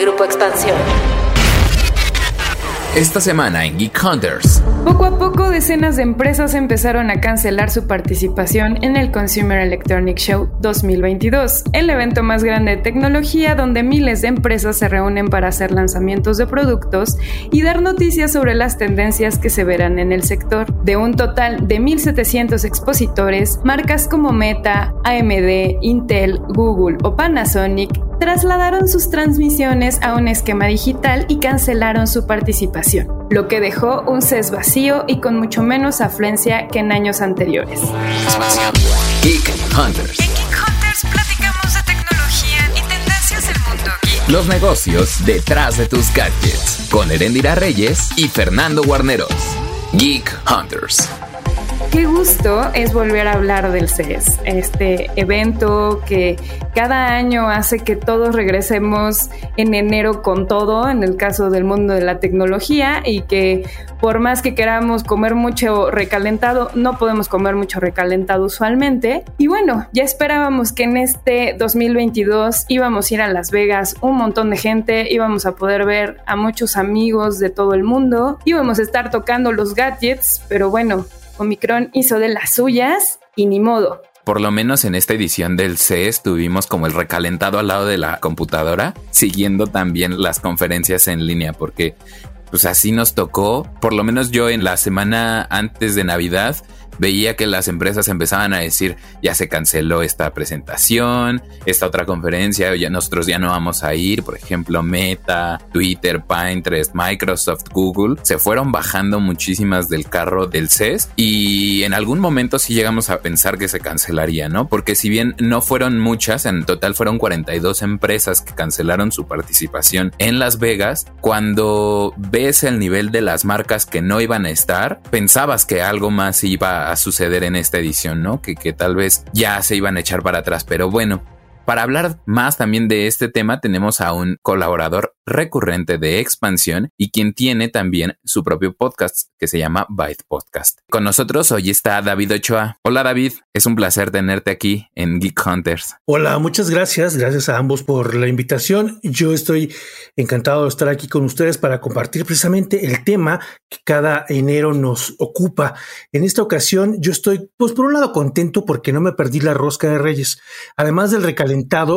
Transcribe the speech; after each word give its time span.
Grupo 0.00 0.24
Expansión. 0.24 0.76
Esta 2.96 3.20
semana 3.20 3.64
en 3.64 3.76
Geek 3.78 4.00
Hunters. 4.04 4.62
Poco 4.84 5.04
a 5.04 5.18
poco 5.18 5.50
decenas 5.50 5.96
de 5.96 6.02
empresas 6.02 6.54
empezaron 6.54 7.10
a 7.10 7.20
cancelar 7.20 7.70
su 7.70 7.86
participación 7.86 8.82
en 8.84 8.96
el 8.96 9.10
Consumer 9.10 9.58
Electronic 9.58 10.16
Show 10.18 10.48
2022, 10.60 11.64
el 11.72 11.90
evento 11.90 12.22
más 12.22 12.44
grande 12.44 12.76
de 12.76 12.82
tecnología 12.82 13.54
donde 13.56 13.82
miles 13.82 14.22
de 14.22 14.28
empresas 14.28 14.76
se 14.76 14.88
reúnen 14.88 15.28
para 15.28 15.48
hacer 15.48 15.72
lanzamientos 15.72 16.36
de 16.36 16.46
productos 16.46 17.16
y 17.50 17.62
dar 17.62 17.82
noticias 17.82 18.32
sobre 18.32 18.54
las 18.54 18.78
tendencias 18.78 19.38
que 19.38 19.50
se 19.50 19.64
verán 19.64 19.98
en 19.98 20.12
el 20.12 20.22
sector. 20.22 20.72
De 20.84 20.96
un 20.96 21.14
total 21.14 21.66
de 21.66 21.80
1.700 21.80 22.64
expositores, 22.64 23.58
marcas 23.64 24.06
como 24.06 24.32
Meta, 24.32 24.94
AMD, 25.04 25.82
Intel, 25.82 26.38
Google 26.48 26.98
o 27.02 27.16
Panasonic 27.16 27.90
trasladaron 28.18 28.88
sus 28.88 29.10
transmisiones 29.10 30.00
a 30.02 30.14
un 30.14 30.28
esquema 30.28 30.66
digital 30.66 31.26
y 31.28 31.38
cancelaron 31.38 32.06
su 32.06 32.26
participación, 32.26 33.08
lo 33.30 33.48
que 33.48 33.60
dejó 33.60 34.02
un 34.02 34.22
CES 34.22 34.50
vacío 34.50 35.04
y 35.06 35.20
con 35.20 35.38
mucho 35.38 35.62
menos 35.62 36.00
afluencia 36.00 36.68
que 36.68 36.80
en 36.80 36.92
años 36.92 37.20
anteriores. 37.20 37.80
Geek 39.22 39.52
Hunters. 39.78 40.18
En 40.20 40.26
Geek 40.26 40.54
Hunters 40.68 41.06
platicamos 41.10 41.74
de 41.74 41.82
tecnología 41.82 42.70
y 42.76 42.88
tendencias 42.88 43.46
del 43.46 43.56
mundo 43.68 43.90
geek. 44.02 44.28
Los 44.28 44.46
negocios 44.48 45.24
detrás 45.24 45.76
de 45.78 45.86
tus 45.86 46.12
gadgets. 46.14 46.88
Con 46.90 47.10
Erendira 47.10 47.54
Reyes 47.54 48.10
y 48.16 48.28
Fernando 48.28 48.82
Guarneros. 48.82 49.32
Geek 49.92 50.30
Hunters. 50.50 51.08
Qué 51.94 52.06
gusto 52.06 52.72
es 52.74 52.92
volver 52.92 53.28
a 53.28 53.34
hablar 53.34 53.70
del 53.70 53.88
CES, 53.88 54.40
este 54.44 55.12
evento 55.14 56.02
que 56.04 56.34
cada 56.74 57.14
año 57.14 57.48
hace 57.48 57.78
que 57.78 57.94
todos 57.94 58.34
regresemos 58.34 59.30
en 59.56 59.74
enero 59.74 60.20
con 60.20 60.48
todo, 60.48 60.90
en 60.90 61.04
el 61.04 61.14
caso 61.16 61.50
del 61.50 61.62
mundo 61.62 61.94
de 61.94 62.00
la 62.00 62.18
tecnología, 62.18 63.00
y 63.04 63.22
que 63.22 63.62
por 64.00 64.18
más 64.18 64.42
que 64.42 64.56
queramos 64.56 65.04
comer 65.04 65.36
mucho 65.36 65.88
recalentado, 65.92 66.72
no 66.74 66.98
podemos 66.98 67.28
comer 67.28 67.54
mucho 67.54 67.78
recalentado 67.78 68.46
usualmente. 68.46 69.22
Y 69.38 69.46
bueno, 69.46 69.86
ya 69.92 70.02
esperábamos 70.02 70.72
que 70.72 70.82
en 70.82 70.96
este 70.96 71.54
2022 71.56 72.64
íbamos 72.66 73.08
a 73.08 73.14
ir 73.14 73.22
a 73.22 73.28
Las 73.28 73.52
Vegas 73.52 73.94
un 74.00 74.16
montón 74.16 74.50
de 74.50 74.56
gente, 74.56 75.12
íbamos 75.12 75.46
a 75.46 75.54
poder 75.54 75.84
ver 75.84 76.16
a 76.26 76.34
muchos 76.34 76.76
amigos 76.76 77.38
de 77.38 77.50
todo 77.50 77.72
el 77.72 77.84
mundo, 77.84 78.40
íbamos 78.44 78.80
a 78.80 78.82
estar 78.82 79.12
tocando 79.12 79.52
los 79.52 79.76
gadgets, 79.76 80.42
pero 80.48 80.70
bueno, 80.70 81.06
Omicron 81.38 81.90
hizo 81.92 82.18
de 82.18 82.28
las 82.28 82.54
suyas 82.54 83.18
y 83.36 83.46
ni 83.46 83.60
modo. 83.60 84.02
Por 84.24 84.40
lo 84.40 84.50
menos 84.50 84.84
en 84.86 84.94
esta 84.94 85.12
edición 85.12 85.56
del 85.56 85.76
CES 85.76 86.22
tuvimos 86.22 86.66
como 86.66 86.86
el 86.86 86.94
recalentado 86.94 87.58
al 87.58 87.68
lado 87.68 87.86
de 87.86 87.98
la 87.98 88.20
computadora, 88.20 88.94
siguiendo 89.10 89.66
también 89.66 90.22
las 90.22 90.40
conferencias 90.40 91.08
en 91.08 91.26
línea, 91.26 91.52
porque 91.52 91.94
pues 92.50 92.64
así 92.64 92.92
nos 92.92 93.14
tocó, 93.14 93.68
por 93.80 93.92
lo 93.92 94.04
menos 94.04 94.30
yo 94.30 94.48
en 94.48 94.64
la 94.64 94.76
semana 94.76 95.46
antes 95.50 95.94
de 95.94 96.04
Navidad, 96.04 96.56
veía 96.98 97.36
que 97.36 97.46
las 97.46 97.68
empresas 97.68 98.08
empezaban 98.08 98.52
a 98.52 98.58
decir, 98.58 98.96
ya 99.22 99.34
se 99.34 99.48
canceló 99.48 100.02
esta 100.02 100.32
presentación, 100.32 101.42
esta 101.66 101.86
otra 101.86 102.04
conferencia, 102.06 102.74
ya 102.76 102.90
nosotros 102.90 103.26
ya 103.26 103.38
no 103.38 103.48
vamos 103.48 103.84
a 103.84 103.94
ir, 103.94 104.22
por 104.22 104.36
ejemplo, 104.36 104.82
Meta, 104.82 105.60
Twitter, 105.72 106.22
Pinterest, 106.22 106.94
Microsoft, 106.94 107.64
Google, 107.72 108.16
se 108.22 108.38
fueron 108.38 108.72
bajando 108.72 109.20
muchísimas 109.20 109.88
del 109.88 110.08
carro 110.08 110.46
del 110.46 110.68
CES 110.68 111.10
y 111.16 111.82
en 111.82 111.94
algún 111.94 112.20
momento 112.20 112.58
sí 112.58 112.74
llegamos 112.74 113.10
a 113.10 113.20
pensar 113.20 113.58
que 113.58 113.68
se 113.68 113.80
cancelaría, 113.80 114.48
¿no? 114.48 114.68
Porque 114.68 114.94
si 114.94 115.08
bien 115.08 115.34
no 115.38 115.62
fueron 115.62 115.98
muchas, 115.98 116.46
en 116.46 116.64
total 116.64 116.94
fueron 116.94 117.18
42 117.18 117.82
empresas 117.82 118.40
que 118.40 118.54
cancelaron 118.54 119.12
su 119.12 119.26
participación 119.26 120.12
en 120.18 120.38
Las 120.38 120.58
Vegas, 120.58 121.06
cuando 121.20 122.14
ves 122.16 122.64
el 122.64 122.78
nivel 122.78 123.10
de 123.10 123.20
las 123.20 123.44
marcas 123.44 123.86
que 123.86 124.02
no 124.02 124.20
iban 124.20 124.46
a 124.46 124.50
estar, 124.50 125.00
pensabas 125.10 125.64
que 125.64 125.82
algo 125.82 126.10
más 126.10 126.44
iba 126.44 126.83
a 126.83 126.83
suceder 126.96 127.44
en 127.44 127.56
esta 127.56 127.78
edición, 127.78 128.22
¿no? 128.22 128.40
Que, 128.40 128.54
que 128.54 128.72
tal 128.72 128.94
vez 128.96 129.24
ya 129.32 129.62
se 129.62 129.76
iban 129.76 129.96
a 129.96 130.00
echar 130.00 130.22
para 130.22 130.38
atrás, 130.38 130.64
pero 130.64 130.90
bueno. 130.90 131.22
Para 131.64 131.82
hablar 131.82 132.20
más 132.26 132.58
también 132.58 132.88
de 132.88 133.06
este 133.06 133.28
tema 133.28 133.60
tenemos 133.60 134.02
a 134.02 134.12
un 134.12 134.36
colaborador 134.42 135.16
recurrente 135.24 135.96
de 135.96 136.20
Expansión 136.20 136.90
y 136.98 137.10
quien 137.10 137.32
tiene 137.32 137.68
también 137.68 138.18
su 138.22 138.44
propio 138.44 138.76
podcast 138.76 139.30
que 139.38 139.46
se 139.46 139.58
llama 139.58 139.86
Byte 139.88 140.24
Podcast. 140.28 140.80
Con 140.90 141.04
nosotros 141.04 141.50
hoy 141.52 141.70
está 141.70 142.02
David 142.02 142.32
Ochoa. 142.32 142.76
Hola 142.84 143.02
David, 143.02 143.32
es 143.54 143.64
un 143.64 143.76
placer 143.76 144.10
tenerte 144.10 144.50
aquí 144.50 144.88
en 144.94 145.20
Geek 145.20 145.40
Hunters. 145.46 145.96
Hola, 146.04 146.38
muchas 146.38 146.68
gracias. 146.68 147.16
Gracias 147.16 147.48
a 147.48 147.56
ambos 147.56 147.82
por 147.82 148.14
la 148.14 148.28
invitación. 148.28 149.00
Yo 149.02 149.32
estoy 149.32 149.74
encantado 150.16 150.64
de 150.64 150.68
estar 150.68 150.90
aquí 150.90 151.08
con 151.08 151.24
ustedes 151.24 151.56
para 151.56 151.80
compartir 151.80 152.26
precisamente 152.26 152.84
el 152.84 153.04
tema 153.04 153.40
que 153.70 153.78
cada 153.84 154.26
enero 154.28 154.74
nos 154.74 155.14
ocupa. 155.18 155.74
En 156.12 156.24
esta 156.24 156.42
ocasión 156.42 157.00
yo 157.00 157.10
estoy, 157.10 157.50
pues 157.56 157.72
por 157.72 157.86
un 157.86 157.94
lado 157.94 158.12
contento 158.12 158.66
porque 158.66 158.92
no 158.92 159.00
me 159.00 159.12
perdí 159.12 159.40
la 159.40 159.54
rosca 159.54 159.88
de 159.88 159.96
Reyes. 159.96 160.38
Además 160.76 161.10
del 161.10 161.22
recalentamiento 161.22 161.53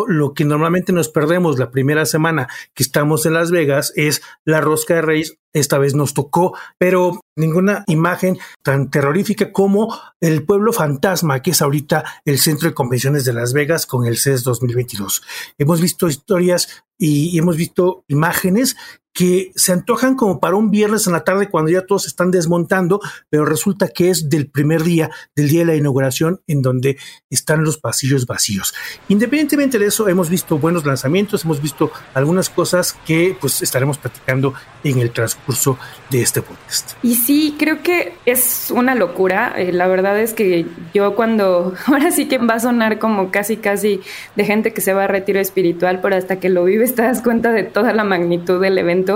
lo 0.07 0.34
que 0.34 0.45
normalmente 0.45 0.94
nos 0.94 1.09
perdemos 1.09 1.59
la 1.59 1.72
primera 1.72 2.06
semana 2.06 2.47
que 2.73 2.84
estamos 2.84 3.25
en 3.25 3.34
Las 3.34 3.51
Vegas 3.51 3.94
es 3.95 4.22
la 4.45 4.62
rosca 4.62 4.95
de 4.95 5.01
Reyes. 5.01 5.38
Esta 5.53 5.78
vez 5.79 5.95
nos 5.95 6.13
tocó, 6.13 6.56
pero 6.78 7.19
ninguna 7.35 7.84
imagen 7.88 8.38
tan 8.63 8.91
terrorífica 8.91 9.51
como 9.51 9.97
el 10.19 10.44
pueblo 10.44 10.72
fantasma, 10.72 11.41
que 11.41 11.51
es 11.51 11.62
ahorita 11.62 12.03
el 12.25 12.38
centro 12.38 12.69
de 12.69 12.75
convenciones 12.75 13.25
de 13.25 13.34
Las 13.34 13.53
Vegas 13.53 13.85
con 13.85 14.06
el 14.06 14.17
CES 14.17 14.44
2022. 14.44 15.23
Hemos 15.57 15.81
visto 15.81 16.07
historias 16.07 16.84
y 17.00 17.38
hemos 17.38 17.57
visto 17.57 18.03
imágenes 18.07 18.75
que 19.17 19.51
se 19.55 19.72
antojan 19.72 20.13
como 20.13 20.39
para 20.39 20.55
un 20.55 20.69
viernes 20.69 21.07
en 21.07 21.13
la 21.13 21.23
tarde 21.23 21.50
cuando 21.50 21.72
ya 21.72 21.88
todos 21.88 22.05
están 22.05 22.29
desmontando, 22.29 23.01
pero 23.31 23.45
resulta 23.45 23.88
que 23.88 24.11
es 24.11 24.29
del 24.29 24.47
primer 24.47 24.83
día, 24.83 25.09
del 25.35 25.50
día 25.50 25.61
de 25.61 25.66
la 25.66 25.75
inauguración, 25.75 26.41
en 26.45 26.61
donde 26.61 27.00
están 27.28 27.63
los 27.63 27.79
pasillos 27.79 28.28
vacíos. 28.28 28.75
Independientemente 29.07 29.79
de 29.79 29.88
eso, 29.88 30.07
hemos 30.07 30.29
visto 30.29 30.59
buenos 30.59 30.85
lanzamientos, 30.85 31.45
hemos 31.45 31.63
visto 31.63 31.91
algunas 32.13 32.51
cosas 32.51 32.95
que 33.07 33.35
pues 33.41 33.63
estaremos 33.63 33.97
platicando 33.97 34.53
en 34.83 35.00
el 35.00 35.09
transcurso 35.09 35.79
de 36.11 36.22
este 36.22 36.44
podcast. 36.44 36.91
Y 37.01 37.16
sí, 37.16 37.55
creo 37.57 37.81
que 37.81 38.13
es 38.28 38.69
una 38.69 38.94
locura. 38.94 39.55
Eh, 39.57 39.73
la 39.73 39.88
verdad 39.88 40.19
es 40.19 40.34
que 40.34 40.67
yo 40.94 41.16
cuando, 41.16 41.73
ahora 41.88 42.11
sí 42.11 42.28
que 42.28 42.38
va 42.38 42.53
a 42.53 42.59
sonar 42.59 42.99
como 42.99 43.31
casi, 43.31 43.57
casi 43.57 43.99
de 44.35 44.45
gente 44.45 44.73
que 44.73 44.81
se 44.81 44.94
va 44.94 45.05
a 45.05 45.07
retiro 45.07 45.39
espiritual, 45.39 46.01
pero 46.01 46.16
hasta 46.16 46.39
que 46.39 46.49
lo 46.49 46.63
vives 46.66 46.94
te 46.94 47.01
das 47.01 47.23
cuenta 47.23 47.51
de 47.51 47.63
toda 47.63 47.94
la 47.94 48.03
magnitud 48.03 48.61
del 48.61 48.78
evento 48.78 49.06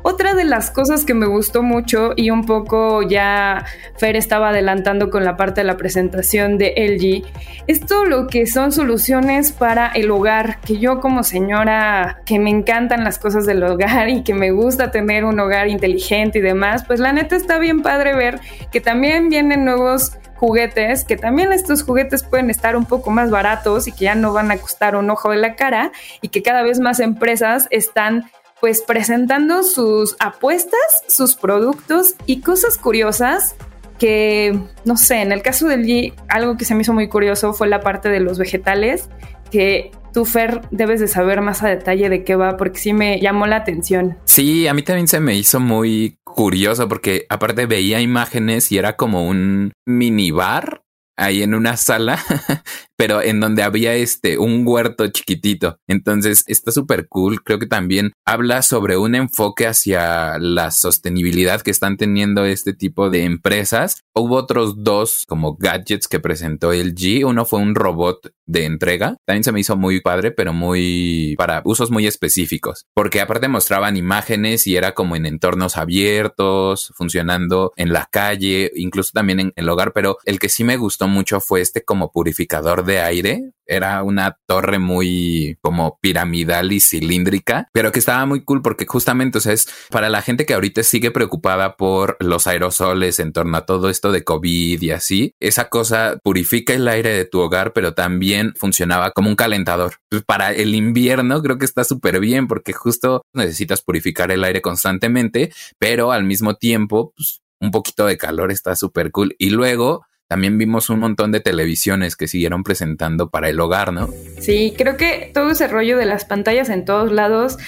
otra 0.08 0.34
de 0.34 0.44
las 0.44 0.70
cosas 0.70 1.04
que 1.04 1.14
me 1.14 1.26
gustó 1.26 1.64
mucho 1.64 2.12
y 2.14 2.30
un 2.30 2.46
poco 2.46 3.02
ya 3.02 3.64
Fer 3.96 4.14
estaba 4.14 4.50
adelantando 4.50 5.10
con 5.10 5.24
la 5.24 5.36
parte 5.36 5.62
de 5.62 5.66
la 5.66 5.76
presentación 5.76 6.58
de 6.58 6.74
LG, 6.76 7.26
es 7.66 7.80
todo 7.80 8.04
lo 8.04 8.28
que 8.28 8.46
son 8.46 8.70
soluciones 8.70 9.50
para 9.50 9.88
el 9.88 10.08
hogar, 10.12 10.60
que 10.60 10.78
yo 10.78 11.00
como 11.00 11.24
señora 11.24 12.20
que 12.24 12.38
me 12.38 12.50
encantan 12.50 13.02
las 13.02 13.18
cosas 13.18 13.46
del 13.46 13.64
hogar 13.64 14.08
y 14.08 14.22
que 14.22 14.32
me 14.32 14.52
gusta 14.52 14.92
tener 14.92 15.24
un 15.24 15.40
hogar 15.40 15.66
inteligente 15.66 16.38
y 16.38 16.42
demás, 16.42 16.84
pues 16.86 17.00
la 17.00 17.12
neta 17.12 17.34
está 17.34 17.58
bien 17.58 17.82
padre 17.82 18.14
ver 18.14 18.38
que 18.70 18.80
también 18.80 19.28
vienen 19.28 19.64
nuevos 19.64 20.12
juguetes, 20.36 21.04
que 21.04 21.16
también 21.16 21.52
estos 21.52 21.82
juguetes 21.82 22.22
pueden 22.22 22.50
estar 22.50 22.76
un 22.76 22.84
poco 22.84 23.10
más 23.10 23.30
baratos 23.30 23.88
y 23.88 23.92
que 23.92 24.04
ya 24.04 24.14
no 24.14 24.32
van 24.32 24.50
a 24.50 24.58
costar 24.58 24.94
un 24.94 25.10
ojo 25.10 25.30
de 25.30 25.38
la 25.38 25.56
cara 25.56 25.90
y 26.20 26.28
que 26.28 26.42
cada 26.42 26.62
vez 26.62 26.78
más 26.78 27.00
empresas 27.00 27.66
están 27.70 28.30
pues 28.60 28.82
presentando 28.82 29.62
sus 29.62 30.16
apuestas, 30.18 31.04
sus 31.08 31.34
productos 31.34 32.14
y 32.26 32.40
cosas 32.40 32.78
curiosas 32.78 33.54
que, 33.98 34.58
no 34.84 34.96
sé, 34.96 35.22
en 35.22 35.32
el 35.32 35.42
caso 35.42 35.68
del 35.68 35.84
G, 35.84 36.14
algo 36.28 36.56
que 36.56 36.64
se 36.64 36.74
me 36.74 36.82
hizo 36.82 36.92
muy 36.92 37.08
curioso 37.08 37.52
fue 37.52 37.68
la 37.68 37.80
parte 37.80 38.08
de 38.08 38.20
los 38.20 38.38
vegetales, 38.38 39.08
que 39.50 39.90
tú, 40.12 40.24
Fer, 40.24 40.62
debes 40.70 41.00
de 41.00 41.08
saber 41.08 41.40
más 41.40 41.62
a 41.62 41.68
detalle 41.68 42.08
de 42.08 42.24
qué 42.24 42.36
va, 42.36 42.56
porque 42.56 42.78
sí 42.78 42.92
me 42.92 43.20
llamó 43.20 43.46
la 43.46 43.56
atención. 43.56 44.18
Sí, 44.24 44.66
a 44.66 44.74
mí 44.74 44.82
también 44.82 45.08
se 45.08 45.20
me 45.20 45.34
hizo 45.34 45.60
muy 45.60 46.18
curioso, 46.24 46.88
porque 46.88 47.26
aparte 47.28 47.66
veía 47.66 48.00
imágenes 48.00 48.70
y 48.72 48.78
era 48.78 48.96
como 48.96 49.26
un 49.26 49.72
minibar 49.86 50.82
ahí 51.16 51.42
en 51.42 51.54
una 51.54 51.76
sala 51.76 52.18
pero 52.96 53.22
en 53.22 53.40
donde 53.40 53.62
había 53.62 53.94
este 53.94 54.38
un 54.38 54.62
huerto 54.66 55.06
chiquitito. 55.08 55.78
Entonces 55.86 56.44
está 56.46 56.72
súper 56.72 57.08
cool. 57.08 57.42
Creo 57.42 57.58
que 57.58 57.66
también 57.66 58.12
habla 58.24 58.62
sobre 58.62 58.96
un 58.96 59.14
enfoque 59.14 59.66
hacia 59.66 60.38
la 60.38 60.70
sostenibilidad 60.70 61.62
que 61.62 61.70
están 61.70 61.96
teniendo 61.96 62.44
este 62.44 62.72
tipo 62.72 63.10
de 63.10 63.24
empresas. 63.24 64.00
Hubo 64.14 64.36
otros 64.36 64.82
dos 64.82 65.24
como 65.28 65.56
gadgets 65.56 66.08
que 66.08 66.20
presentó 66.20 66.72
el 66.72 66.94
G. 66.94 67.24
Uno 67.24 67.44
fue 67.44 67.60
un 67.60 67.74
robot 67.74 68.32
de 68.46 68.64
entrega. 68.64 69.16
También 69.26 69.44
se 69.44 69.52
me 69.52 69.60
hizo 69.60 69.76
muy 69.76 70.00
padre, 70.00 70.30
pero 70.30 70.52
muy 70.52 71.34
para 71.36 71.62
usos 71.64 71.90
muy 71.90 72.06
específicos, 72.06 72.86
porque 72.94 73.20
aparte 73.20 73.48
mostraban 73.48 73.96
imágenes 73.96 74.66
y 74.66 74.76
era 74.76 74.92
como 74.92 75.16
en 75.16 75.26
entornos 75.26 75.76
abiertos, 75.76 76.92
funcionando 76.94 77.72
en 77.76 77.92
la 77.92 78.08
calle, 78.10 78.70
incluso 78.76 79.10
también 79.12 79.40
en 79.40 79.52
el 79.56 79.68
hogar. 79.68 79.92
Pero 79.92 80.18
el 80.24 80.38
que 80.38 80.48
sí 80.48 80.64
me 80.64 80.76
gustó 80.76 81.08
mucho 81.08 81.40
fue 81.40 81.60
este 81.60 81.84
como 81.84 82.10
purificador 82.12 82.85
de 82.86 83.00
aire 83.00 83.52
era 83.66 84.02
una 84.02 84.38
torre 84.46 84.78
muy 84.78 85.58
como 85.60 85.98
piramidal 86.00 86.72
y 86.72 86.80
cilíndrica, 86.80 87.68
pero 87.72 87.92
que 87.92 87.98
estaba 87.98 88.24
muy 88.24 88.44
cool 88.44 88.62
porque 88.62 88.86
justamente, 88.86 89.38
o 89.38 89.40
sea, 89.40 89.52
es 89.52 89.68
para 89.90 90.08
la 90.08 90.22
gente 90.22 90.46
que 90.46 90.54
ahorita 90.54 90.82
sigue 90.82 91.10
preocupada 91.10 91.76
por 91.76 92.16
los 92.20 92.46
aerosoles 92.46 93.18
en 93.18 93.32
torno 93.32 93.56
a 93.56 93.66
todo 93.66 93.90
esto 93.90 94.12
de 94.12 94.24
COVID 94.24 94.80
y 94.80 94.90
así, 94.90 95.34
esa 95.40 95.68
cosa 95.68 96.18
purifica 96.22 96.72
el 96.72 96.88
aire 96.88 97.12
de 97.12 97.24
tu 97.24 97.40
hogar, 97.40 97.72
pero 97.72 97.94
también 97.94 98.54
funcionaba 98.56 99.10
como 99.10 99.28
un 99.28 99.36
calentador. 99.36 99.94
Pues 100.08 100.22
para 100.24 100.52
el 100.52 100.74
invierno 100.74 101.42
creo 101.42 101.58
que 101.58 101.64
está 101.64 101.84
súper 101.84 102.20
bien 102.20 102.46
porque 102.46 102.72
justo 102.72 103.22
necesitas 103.34 103.82
purificar 103.82 104.30
el 104.30 104.44
aire 104.44 104.62
constantemente, 104.62 105.52
pero 105.78 106.12
al 106.12 106.24
mismo 106.24 106.54
tiempo, 106.54 107.12
pues, 107.16 107.42
un 107.58 107.70
poquito 107.70 108.06
de 108.06 108.18
calor 108.18 108.52
está 108.52 108.76
súper 108.76 109.10
cool. 109.10 109.34
Y 109.38 109.50
luego 109.50 110.04
también 110.28 110.58
vimos 110.58 110.90
un 110.90 111.00
montón 111.00 111.32
de 111.32 111.40
televisiones 111.40 112.16
que 112.16 112.26
siguieron 112.26 112.64
presentando 112.64 113.30
para 113.30 113.48
el 113.48 113.60
hogar, 113.60 113.92
¿no? 113.92 114.08
Sí, 114.40 114.74
creo 114.76 114.96
que 114.96 115.30
todo 115.32 115.50
ese 115.50 115.68
rollo 115.68 115.96
de 115.98 116.06
las 116.06 116.24
pantallas 116.24 116.68
en 116.68 116.84
todos 116.84 117.12
lados 117.12 117.58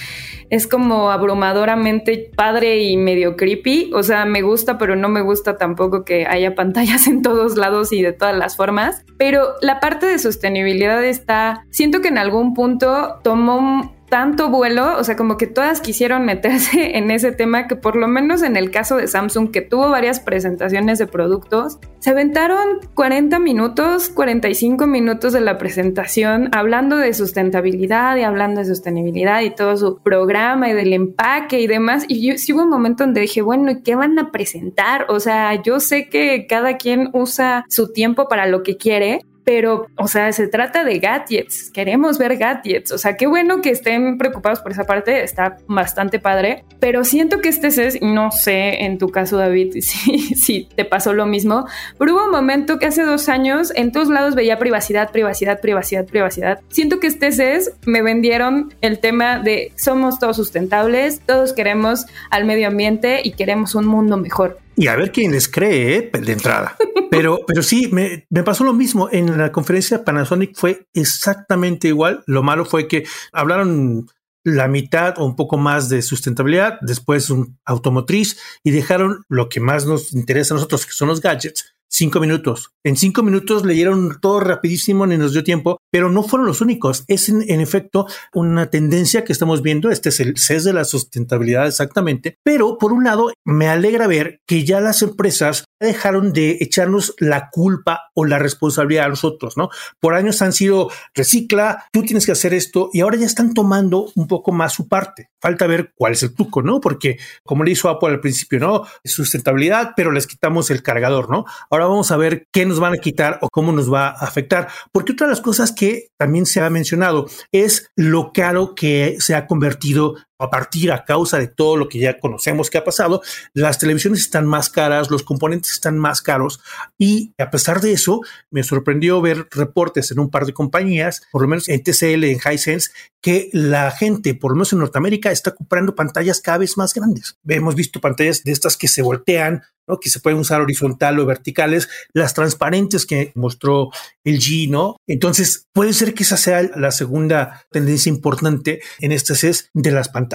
es 0.49 0.67
como 0.67 1.11
abrumadoramente 1.11 2.31
padre 2.35 2.83
y 2.83 2.97
medio 2.97 3.35
creepy. 3.35 3.91
O 3.93 4.03
sea, 4.03 4.25
me 4.25 4.41
gusta, 4.41 4.77
pero 4.77 4.95
no 4.95 5.07
me 5.09 5.21
gusta 5.21 5.57
tampoco 5.57 6.03
que 6.03 6.25
haya 6.25 6.55
pantallas 6.55 7.07
en 7.07 7.21
todos 7.21 7.55
lados 7.55 7.93
y 7.93 8.01
de 8.01 8.13
todas 8.13 8.35
las 8.35 8.55
formas. 8.55 9.05
Pero 9.17 9.53
la 9.61 9.79
parte 9.79 10.05
de 10.05 10.19
sostenibilidad 10.19 11.03
está, 11.03 11.65
siento 11.69 12.01
que 12.01 12.07
en 12.09 12.17
algún 12.17 12.53
punto 12.53 13.19
tomó 13.23 13.95
tanto 14.09 14.49
vuelo, 14.49 14.97
o 14.97 15.03
sea, 15.03 15.15
como 15.15 15.37
que 15.37 15.47
todas 15.47 15.81
quisieron 15.81 16.25
meterse 16.25 16.97
en 16.97 17.11
ese 17.11 17.31
tema 17.31 17.67
que 17.67 17.75
por 17.75 17.95
lo 17.95 18.07
menos 18.07 18.43
en 18.43 18.57
el 18.57 18.71
caso 18.71 18.97
de 18.97 19.07
Samsung, 19.07 19.51
que 19.51 19.61
tuvo 19.61 19.89
varias 19.89 20.19
presentaciones 20.19 20.99
de 20.99 21.07
productos, 21.07 21.79
se 21.99 22.09
aventaron 22.09 22.79
40 22.93 23.39
minutos, 23.39 24.09
45 24.09 24.87
minutos 24.87 25.33
de 25.33 25.41
la 25.41 25.57
presentación 25.57 26.49
hablando 26.53 26.95
de 26.95 27.13
sustentabilidad 27.13 28.17
y 28.17 28.23
hablando 28.23 28.59
de 28.61 28.65
sostenibilidad 28.65 29.41
y 29.41 29.51
todo 29.51 29.75
su 29.77 29.97
programa 30.01 30.69
y 30.69 30.73
del 30.73 30.93
empaque 30.93 31.59
y 31.59 31.67
demás. 31.67 32.05
Y 32.07 32.25
yo 32.25 32.37
sí 32.37 32.53
hubo 32.53 32.63
un 32.63 32.69
momento 32.69 33.03
donde 33.03 33.21
dije, 33.21 33.41
bueno, 33.41 33.71
¿y 33.71 33.81
qué 33.81 33.95
van 33.95 34.17
a 34.17 34.31
presentar? 34.31 35.05
O 35.09 35.19
sea, 35.19 35.61
yo 35.61 35.79
sé 35.79 36.09
que 36.09 36.47
cada 36.47 36.77
quien 36.77 37.09
usa 37.13 37.65
su 37.69 37.91
tiempo 37.91 38.27
para 38.27 38.47
lo 38.47 38.63
que 38.63 38.77
quiere, 38.77 39.21
pero, 39.49 39.87
o 39.97 40.07
sea, 40.07 40.31
se 40.31 40.47
trata 40.47 40.83
de 40.83 40.99
gadgets, 40.99 41.71
queremos 41.71 42.19
ver 42.19 42.37
gadgets, 42.37 42.91
o 42.91 42.99
sea, 42.99 43.17
qué 43.17 43.25
bueno 43.25 43.61
que 43.61 43.71
estén 43.71 44.19
preocupados 44.19 44.59
por 44.59 44.73
esa 44.73 44.83
parte, 44.83 45.23
está 45.23 45.57
bastante 45.65 46.19
padre, 46.19 46.65
pero 46.79 47.03
siento 47.03 47.41
que 47.41 47.49
este 47.49 47.71
CES, 47.71 47.97
no 48.03 48.29
sé 48.29 48.85
en 48.85 48.99
tu 48.99 49.09
caso, 49.09 49.37
David, 49.37 49.77
si, 49.81 50.35
si 50.35 50.69
te 50.75 50.85
pasó 50.85 51.13
lo 51.13 51.25
mismo, 51.25 51.65
pero 51.97 52.13
hubo 52.13 52.25
un 52.25 52.31
momento 52.31 52.77
que 52.77 52.85
hace 52.85 53.01
dos 53.01 53.27
años 53.27 53.73
en 53.75 53.91
todos 53.91 54.09
lados 54.09 54.35
veía 54.35 54.59
privacidad, 54.59 55.11
privacidad, 55.11 55.59
privacidad, 55.59 56.05
privacidad. 56.05 56.59
Siento 56.67 56.99
que 56.99 57.07
este 57.07 57.31
CES 57.31 57.71
me 57.87 58.03
vendieron 58.03 58.71
el 58.81 58.99
tema 58.99 59.39
de 59.39 59.71
somos 59.75 60.19
todos 60.19 60.35
sustentables, 60.35 61.21
todos 61.21 61.53
queremos 61.53 62.05
al 62.29 62.45
medio 62.45 62.67
ambiente 62.67 63.21
y 63.23 63.31
queremos 63.31 63.73
un 63.73 63.87
mundo 63.87 64.15
mejor 64.15 64.59
y 64.79 64.87
a 64.87 64.95
ver 64.95 65.11
quién 65.11 65.33
les 65.33 65.49
cree 65.49 65.97
¿eh? 65.97 66.11
de 66.19 66.31
entrada. 66.31 66.77
Pero, 67.11 67.39
pero 67.45 67.61
sí, 67.61 67.89
me, 67.91 68.25
me, 68.29 68.43
pasó 68.43 68.63
lo 68.63 68.73
mismo. 68.73 69.09
En 69.11 69.37
la 69.37 69.51
conferencia 69.51 70.05
Panasonic 70.05 70.55
fue 70.55 70.87
exactamente 70.93 71.89
igual. 71.89 72.23
Lo 72.27 72.43
malo 72.43 72.65
fue 72.65 72.87
que 72.87 73.05
hablaron 73.33 74.07
la 74.45 74.67
mitad 74.67 75.15
o 75.17 75.25
un 75.25 75.35
poco 75.35 75.57
más 75.57 75.89
de 75.89 76.01
sustentabilidad, 76.01 76.77
después 76.81 77.29
un 77.29 77.59
automotriz 77.65 78.39
y 78.63 78.71
dejaron 78.71 79.23
lo 79.27 79.49
que 79.49 79.59
más 79.59 79.85
nos 79.85 80.13
interesa 80.13 80.53
a 80.53 80.57
nosotros, 80.57 80.85
que 80.85 80.93
son 80.93 81.09
los 81.09 81.19
gadgets, 81.19 81.75
cinco 81.89 82.19
minutos. 82.19 82.71
En 82.83 82.95
cinco 82.95 83.23
minutos 83.23 83.65
leyeron 83.65 84.19
todo 84.21 84.39
rapidísimo, 84.39 85.05
ni 85.05 85.17
nos 85.17 85.33
dio 85.33 85.43
tiempo, 85.43 85.79
pero 85.91 86.09
no 86.09 86.23
fueron 86.23 86.47
los 86.47 86.61
únicos. 86.61 87.03
Es 87.07 87.27
en, 87.29 87.43
efecto 87.59 88.07
una 88.33 88.69
tendencia 88.69 89.23
que 89.23 89.33
estamos 89.33 89.61
viendo. 89.61 89.91
Este 89.91 90.09
es 90.09 90.19
el 90.19 90.37
CES 90.37 90.63
de 90.63 90.73
la 90.73 90.85
sustentabilidad 90.85 91.67
exactamente. 91.67 92.37
Pero 92.43 92.77
por 92.77 92.93
un 92.93 93.03
lado, 93.03 93.31
me 93.43 93.67
alegra 93.67 94.07
ver 94.07 94.39
que 94.47 94.63
ya 94.63 94.79
las 94.79 95.01
empresas 95.01 95.65
dejaron 95.79 96.33
de 96.33 96.57
echarnos 96.59 97.15
la 97.19 97.49
culpa 97.49 98.09
o 98.13 98.25
la 98.25 98.37
responsabilidad 98.39 99.05
a 99.05 99.09
nosotros, 99.09 99.57
¿no? 99.57 99.69
Por 99.99 100.13
años 100.13 100.41
han 100.41 100.53
sido 100.53 100.89
recicla, 101.13 101.85
tú 101.91 102.03
tienes 102.03 102.25
que 102.25 102.33
hacer 102.33 102.53
esto 102.53 102.89
y 102.93 103.01
ahora 103.01 103.17
ya 103.17 103.25
están 103.25 103.53
tomando 103.53 104.11
un 104.15 104.27
poco 104.27 104.51
más 104.51 104.73
su 104.73 104.87
parte. 104.87 105.29
Falta 105.41 105.67
ver 105.67 105.93
cuál 105.95 106.13
es 106.13 106.23
el 106.23 106.35
truco, 106.35 106.61
¿no? 106.61 106.81
Porque 106.81 107.17
como 107.45 107.63
le 107.63 107.71
hizo 107.71 107.89
Apple 107.89 108.09
al 108.09 108.19
principio, 108.19 108.59
¿no? 108.59 108.85
Sustentabilidad, 109.03 109.93
pero 109.95 110.11
les 110.11 110.27
quitamos 110.27 110.69
el 110.69 110.83
cargador, 110.83 111.29
¿no? 111.29 111.45
Ahora 111.79 111.91
vamos 111.91 112.11
a 112.11 112.17
ver 112.17 112.45
qué 112.51 112.65
nos 112.65 112.79
van 112.79 112.93
a 112.93 112.97
quitar 112.97 113.39
o 113.41 113.47
cómo 113.49 113.71
nos 113.71 113.91
va 113.91 114.09
a 114.09 114.11
afectar. 114.11 114.67
Porque 114.91 115.13
otra 115.13 115.27
de 115.27 115.31
las 115.31 115.41
cosas 115.41 115.71
que 115.71 116.09
también 116.17 116.45
se 116.45 116.59
ha 116.59 116.69
mencionado 116.69 117.27
es 117.53 117.89
lo 117.95 118.33
caro 118.33 118.75
que 118.75 119.15
se 119.19 119.33
ha 119.33 119.47
convertido 119.47 120.15
a 120.39 120.49
partir 120.49 120.91
a 120.91 121.05
causa 121.05 121.37
de 121.37 121.47
todo 121.47 121.75
lo 121.75 121.89
que 121.89 121.99
ya 121.99 122.19
conocemos 122.19 122.69
que 122.69 122.77
ha 122.77 122.83
pasado, 122.83 123.21
las 123.53 123.77
televisiones 123.77 124.21
están 124.21 124.47
más 124.47 124.69
caras, 124.69 125.11
los 125.11 125.23
componentes 125.23 125.73
están 125.73 125.97
más 125.99 126.21
caros 126.21 126.61
y 126.97 127.33
a 127.37 127.51
pesar 127.51 127.81
de 127.81 127.91
eso 127.91 128.21
me 128.49 128.63
sorprendió 128.63 129.21
ver 129.21 129.47
reportes 129.51 130.11
en 130.11 130.19
un 130.19 130.29
par 130.29 130.45
de 130.45 130.53
compañías, 130.53 131.21
por 131.31 131.41
lo 131.41 131.47
menos 131.47 131.67
en 131.67 131.83
TCL, 131.83 132.23
en 132.23 132.39
Hisense, 132.39 132.91
que 133.21 133.49
la 133.51 133.91
gente, 133.91 134.33
por 134.33 134.51
lo 134.51 134.55
menos 134.55 134.73
en 134.73 134.79
Norteamérica, 134.79 135.31
está 135.31 135.51
comprando 135.51 135.95
pantallas 135.95 136.41
cada 136.41 136.59
vez 136.59 136.77
más 136.77 136.93
grandes. 136.93 137.37
Hemos 137.47 137.75
visto 137.75 137.99
pantallas 137.99 138.43
de 138.43 138.51
estas 138.51 138.77
que 138.77 138.87
se 138.87 139.01
voltean, 139.01 139.63
¿no? 139.87 139.99
que 139.99 140.09
se 140.09 140.19
pueden 140.19 140.39
usar 140.39 140.61
horizontal 140.61 141.19
o 141.19 141.25
verticales, 141.25 141.89
las 142.13 142.33
transparentes 142.33 143.05
que 143.05 143.31
mostró 143.35 143.89
el 144.23 144.39
G, 144.39 144.69
¿no? 144.69 144.95
Entonces, 145.07 145.67
puede 145.73 145.93
ser 145.93 146.13
que 146.13 146.23
esa 146.23 146.37
sea 146.37 146.61
la 146.75 146.91
segunda 146.91 147.65
tendencia 147.71 148.09
importante 148.09 148.81
en 148.99 149.11
este 149.11 149.35
CES 149.35 149.69
de 149.73 149.91
las 149.91 150.07
pantallas. 150.09 150.28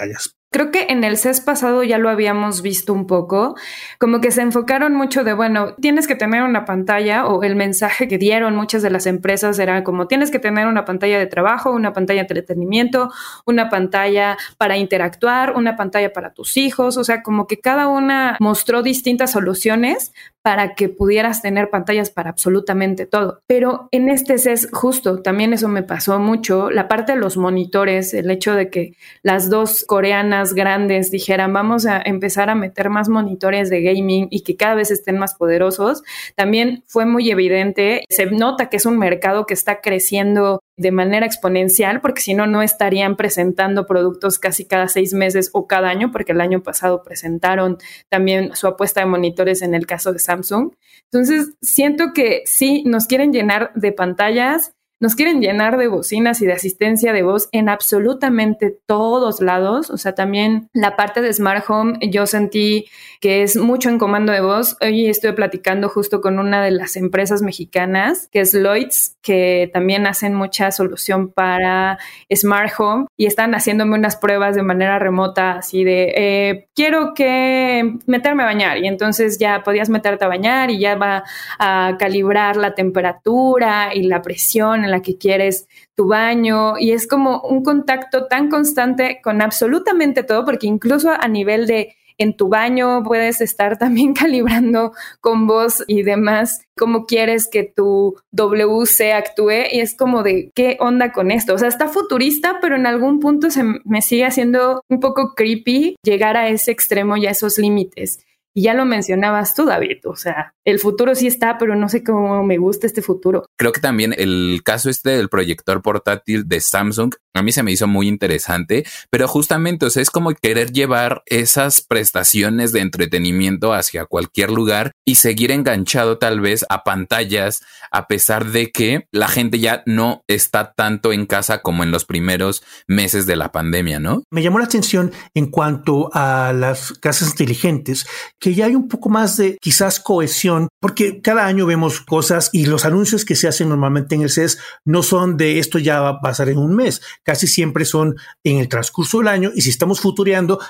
Creo 0.54 0.70
que 0.70 0.86
en 0.88 1.02
el 1.02 1.16
CES 1.16 1.40
pasado 1.40 1.82
ya 1.82 1.98
lo 1.98 2.08
habíamos 2.08 2.62
visto 2.62 2.92
un 2.92 3.08
poco, 3.08 3.56
como 3.98 4.20
que 4.20 4.30
se 4.30 4.40
enfocaron 4.40 4.94
mucho 4.94 5.24
de, 5.24 5.32
bueno, 5.32 5.74
tienes 5.80 6.06
que 6.06 6.14
tener 6.14 6.44
una 6.44 6.64
pantalla 6.64 7.26
o 7.26 7.42
el 7.42 7.56
mensaje 7.56 8.06
que 8.06 8.18
dieron 8.18 8.54
muchas 8.54 8.80
de 8.80 8.90
las 8.90 9.06
empresas 9.06 9.58
era 9.58 9.82
como 9.82 10.06
tienes 10.06 10.30
que 10.30 10.38
tener 10.38 10.68
una 10.68 10.84
pantalla 10.84 11.18
de 11.18 11.26
trabajo, 11.26 11.72
una 11.72 11.92
pantalla 11.92 12.18
de 12.18 12.26
entretenimiento, 12.28 13.10
una 13.46 13.68
pantalla 13.68 14.36
para 14.56 14.76
interactuar, 14.76 15.56
una 15.56 15.74
pantalla 15.74 16.12
para 16.12 16.32
tus 16.32 16.56
hijos, 16.56 16.98
o 16.98 17.02
sea, 17.02 17.22
como 17.24 17.48
que 17.48 17.58
cada 17.58 17.88
una 17.88 18.36
mostró 18.38 18.84
distintas 18.84 19.32
soluciones 19.32 20.12
para 20.44 20.74
que 20.74 20.90
pudieras 20.90 21.40
tener 21.40 21.70
pantallas 21.70 22.10
para 22.10 22.28
absolutamente 22.28 23.06
todo. 23.06 23.40
Pero 23.46 23.88
en 23.92 24.10
este 24.10 24.36
CES, 24.36 24.68
justo, 24.72 25.22
también 25.22 25.54
eso 25.54 25.68
me 25.68 25.82
pasó 25.82 26.18
mucho, 26.18 26.70
la 26.70 26.86
parte 26.86 27.12
de 27.12 27.18
los 27.18 27.38
monitores, 27.38 28.12
el 28.12 28.30
hecho 28.30 28.52
de 28.52 28.68
que 28.68 28.92
las 29.22 29.48
dos 29.48 29.84
coreanas 29.86 30.52
grandes 30.52 31.10
dijeran, 31.10 31.54
vamos 31.54 31.86
a 31.86 31.98
empezar 32.04 32.50
a 32.50 32.54
meter 32.54 32.90
más 32.90 33.08
monitores 33.08 33.70
de 33.70 33.80
gaming 33.80 34.28
y 34.30 34.42
que 34.42 34.54
cada 34.54 34.74
vez 34.74 34.90
estén 34.90 35.16
más 35.16 35.34
poderosos, 35.34 36.02
también 36.36 36.84
fue 36.86 37.06
muy 37.06 37.30
evidente. 37.30 38.04
Se 38.10 38.26
nota 38.26 38.68
que 38.68 38.76
es 38.76 38.84
un 38.84 38.98
mercado 38.98 39.46
que 39.46 39.54
está 39.54 39.80
creciendo 39.80 40.60
de 40.76 40.90
manera 40.90 41.26
exponencial, 41.26 42.00
porque 42.00 42.20
si 42.20 42.34
no, 42.34 42.46
no 42.46 42.62
estarían 42.62 43.16
presentando 43.16 43.86
productos 43.86 44.38
casi 44.38 44.64
cada 44.64 44.88
seis 44.88 45.14
meses 45.14 45.50
o 45.52 45.66
cada 45.66 45.88
año, 45.88 46.10
porque 46.10 46.32
el 46.32 46.40
año 46.40 46.62
pasado 46.62 47.02
presentaron 47.02 47.78
también 48.08 48.54
su 48.54 48.66
apuesta 48.66 49.00
de 49.00 49.06
monitores 49.06 49.62
en 49.62 49.74
el 49.74 49.86
caso 49.86 50.12
de 50.12 50.18
Samsung. 50.18 50.72
Entonces, 51.12 51.54
siento 51.60 52.12
que 52.12 52.42
sí, 52.44 52.82
nos 52.86 53.06
quieren 53.06 53.32
llenar 53.32 53.72
de 53.74 53.92
pantallas 53.92 54.74
nos 55.00 55.14
quieren 55.14 55.40
llenar 55.40 55.76
de 55.76 55.88
bocinas 55.88 56.40
y 56.40 56.46
de 56.46 56.52
asistencia 56.52 57.12
de 57.12 57.22
voz 57.22 57.48
en 57.52 57.68
absolutamente 57.68 58.76
todos 58.86 59.40
lados. 59.40 59.90
O 59.90 59.98
sea, 59.98 60.14
también 60.14 60.68
la 60.72 60.96
parte 60.96 61.20
de 61.20 61.32
Smart 61.32 61.64
Home, 61.68 61.98
yo 62.10 62.26
sentí 62.26 62.86
que 63.20 63.42
es 63.42 63.56
mucho 63.56 63.88
en 63.88 63.98
comando 63.98 64.32
de 64.32 64.40
voz. 64.40 64.76
Hoy 64.80 65.06
estoy 65.08 65.32
platicando 65.32 65.88
justo 65.88 66.20
con 66.20 66.38
una 66.38 66.62
de 66.62 66.70
las 66.70 66.96
empresas 66.96 67.42
mexicanas, 67.42 68.28
que 68.30 68.40
es 68.40 68.54
Lloyds, 68.54 69.16
que 69.22 69.70
también 69.72 70.06
hacen 70.06 70.34
mucha 70.34 70.70
solución 70.70 71.32
para 71.32 71.98
Smart 72.32 72.72
Home 72.78 73.06
y 73.16 73.26
están 73.26 73.54
haciéndome 73.54 73.96
unas 73.96 74.16
pruebas 74.16 74.54
de 74.54 74.62
manera 74.62 74.98
remota, 74.98 75.52
así 75.52 75.84
de, 75.84 76.12
eh, 76.16 76.68
quiero 76.74 77.14
que 77.14 77.94
meterme 78.06 78.42
a 78.42 78.46
bañar. 78.46 78.78
Y 78.78 78.86
entonces 78.86 79.38
ya 79.38 79.62
podías 79.62 79.88
meterte 79.88 80.24
a 80.24 80.28
bañar 80.28 80.70
y 80.70 80.78
ya 80.78 80.94
va 80.96 81.24
a 81.58 81.96
calibrar 81.98 82.56
la 82.56 82.74
temperatura 82.74 83.94
y 83.94 84.02
la 84.04 84.22
presión 84.22 84.83
en 84.84 84.90
la 84.90 85.02
que 85.02 85.18
quieres 85.18 85.66
tu 85.94 86.08
baño 86.08 86.78
y 86.78 86.92
es 86.92 87.06
como 87.06 87.40
un 87.40 87.62
contacto 87.62 88.26
tan 88.26 88.48
constante 88.48 89.20
con 89.22 89.42
absolutamente 89.42 90.22
todo, 90.22 90.44
porque 90.44 90.66
incluso 90.66 91.10
a 91.10 91.28
nivel 91.28 91.66
de 91.66 91.96
en 92.18 92.36
tu 92.36 92.48
baño 92.48 93.02
puedes 93.02 93.40
estar 93.40 93.78
también 93.78 94.14
calibrando 94.14 94.92
con 95.20 95.46
voz 95.46 95.82
y 95.86 96.02
demás 96.02 96.60
cómo 96.76 97.06
quieres 97.06 97.48
que 97.50 97.64
tu 97.64 98.16
WC 98.32 99.12
actúe 99.12 99.68
y 99.72 99.80
es 99.80 99.96
como 99.96 100.22
de 100.22 100.50
qué 100.54 100.76
onda 100.80 101.12
con 101.12 101.30
esto. 101.30 101.54
O 101.54 101.58
sea, 101.58 101.68
está 101.68 101.88
futurista, 101.88 102.58
pero 102.60 102.76
en 102.76 102.86
algún 102.86 103.20
punto 103.20 103.50
se 103.50 103.62
me 103.84 104.02
sigue 104.02 104.24
haciendo 104.24 104.82
un 104.88 105.00
poco 105.00 105.34
creepy 105.34 105.96
llegar 106.02 106.36
a 106.36 106.48
ese 106.48 106.70
extremo 106.70 107.16
y 107.16 107.26
a 107.26 107.30
esos 107.30 107.58
límites. 107.58 108.24
Y 108.54 108.62
ya 108.62 108.74
lo 108.74 108.84
mencionabas 108.84 109.54
tú, 109.54 109.64
David, 109.64 109.98
o 110.06 110.14
sea, 110.14 110.54
el 110.64 110.78
futuro 110.78 111.14
sí 111.16 111.26
está, 111.26 111.58
pero 111.58 111.74
no 111.74 111.88
sé 111.88 112.04
cómo 112.04 112.44
me 112.44 112.56
gusta 112.56 112.86
este 112.86 113.02
futuro. 113.02 113.46
Creo 113.58 113.72
que 113.72 113.80
también 113.80 114.14
el 114.16 114.60
caso 114.64 114.90
este 114.90 115.10
del 115.10 115.28
proyector 115.28 115.82
portátil 115.82 116.46
de 116.46 116.60
Samsung 116.60 117.14
a 117.36 117.42
mí 117.42 117.50
se 117.50 117.64
me 117.64 117.72
hizo 117.72 117.88
muy 117.88 118.06
interesante, 118.06 118.86
pero 119.10 119.26
justamente, 119.26 119.86
o 119.86 119.90
sea, 119.90 120.02
es 120.02 120.10
como 120.10 120.32
querer 120.34 120.70
llevar 120.70 121.24
esas 121.26 121.82
prestaciones 121.82 122.70
de 122.70 122.78
entretenimiento 122.78 123.74
hacia 123.74 124.06
cualquier 124.06 124.52
lugar 124.52 124.92
y 125.04 125.16
seguir 125.16 125.50
enganchado 125.50 126.18
tal 126.18 126.40
vez 126.40 126.64
a 126.68 126.84
pantallas, 126.84 127.64
a 127.90 128.06
pesar 128.06 128.46
de 128.46 128.70
que 128.70 129.08
la 129.10 129.26
gente 129.26 129.58
ya 129.58 129.82
no 129.84 130.22
está 130.28 130.74
tanto 130.74 131.12
en 131.12 131.26
casa 131.26 131.60
como 131.60 131.82
en 131.82 131.90
los 131.90 132.04
primeros 132.04 132.62
meses 132.86 133.26
de 133.26 133.34
la 133.34 133.50
pandemia, 133.50 133.98
¿no? 133.98 134.22
Me 134.30 134.42
llamó 134.42 134.60
la 134.60 134.66
atención 134.66 135.12
en 135.34 135.50
cuanto 135.50 136.10
a 136.14 136.52
las 136.52 136.92
casas 136.92 137.30
inteligentes, 137.30 138.06
que 138.44 138.54
ya 138.54 138.66
hay 138.66 138.74
un 138.74 138.88
poco 138.88 139.08
más 139.08 139.38
de 139.38 139.56
quizás 139.58 139.98
cohesión, 139.98 140.68
porque 140.78 141.22
cada 141.22 141.46
año 141.46 141.64
vemos 141.64 142.02
cosas 142.02 142.50
y 142.52 142.66
los 142.66 142.84
anuncios 142.84 143.24
que 143.24 143.36
se 143.36 143.48
hacen 143.48 143.70
normalmente 143.70 144.16
en 144.16 144.20
el 144.20 144.28
CES 144.28 144.58
no 144.84 145.02
son 145.02 145.38
de 145.38 145.58
esto 145.58 145.78
ya 145.78 146.02
va 146.02 146.08
a 146.10 146.20
pasar 146.20 146.50
en 146.50 146.58
un 146.58 146.76
mes 146.76 147.00
casi 147.22 147.46
siempre 147.46 147.86
son 147.86 148.16
en 148.42 148.58
el 148.58 148.68
transcurso 148.68 149.18
del 149.18 149.28
año 149.28 149.50
y 149.54 149.62
si 149.62 149.70
estamos 149.70 149.98
futureando 150.00 150.60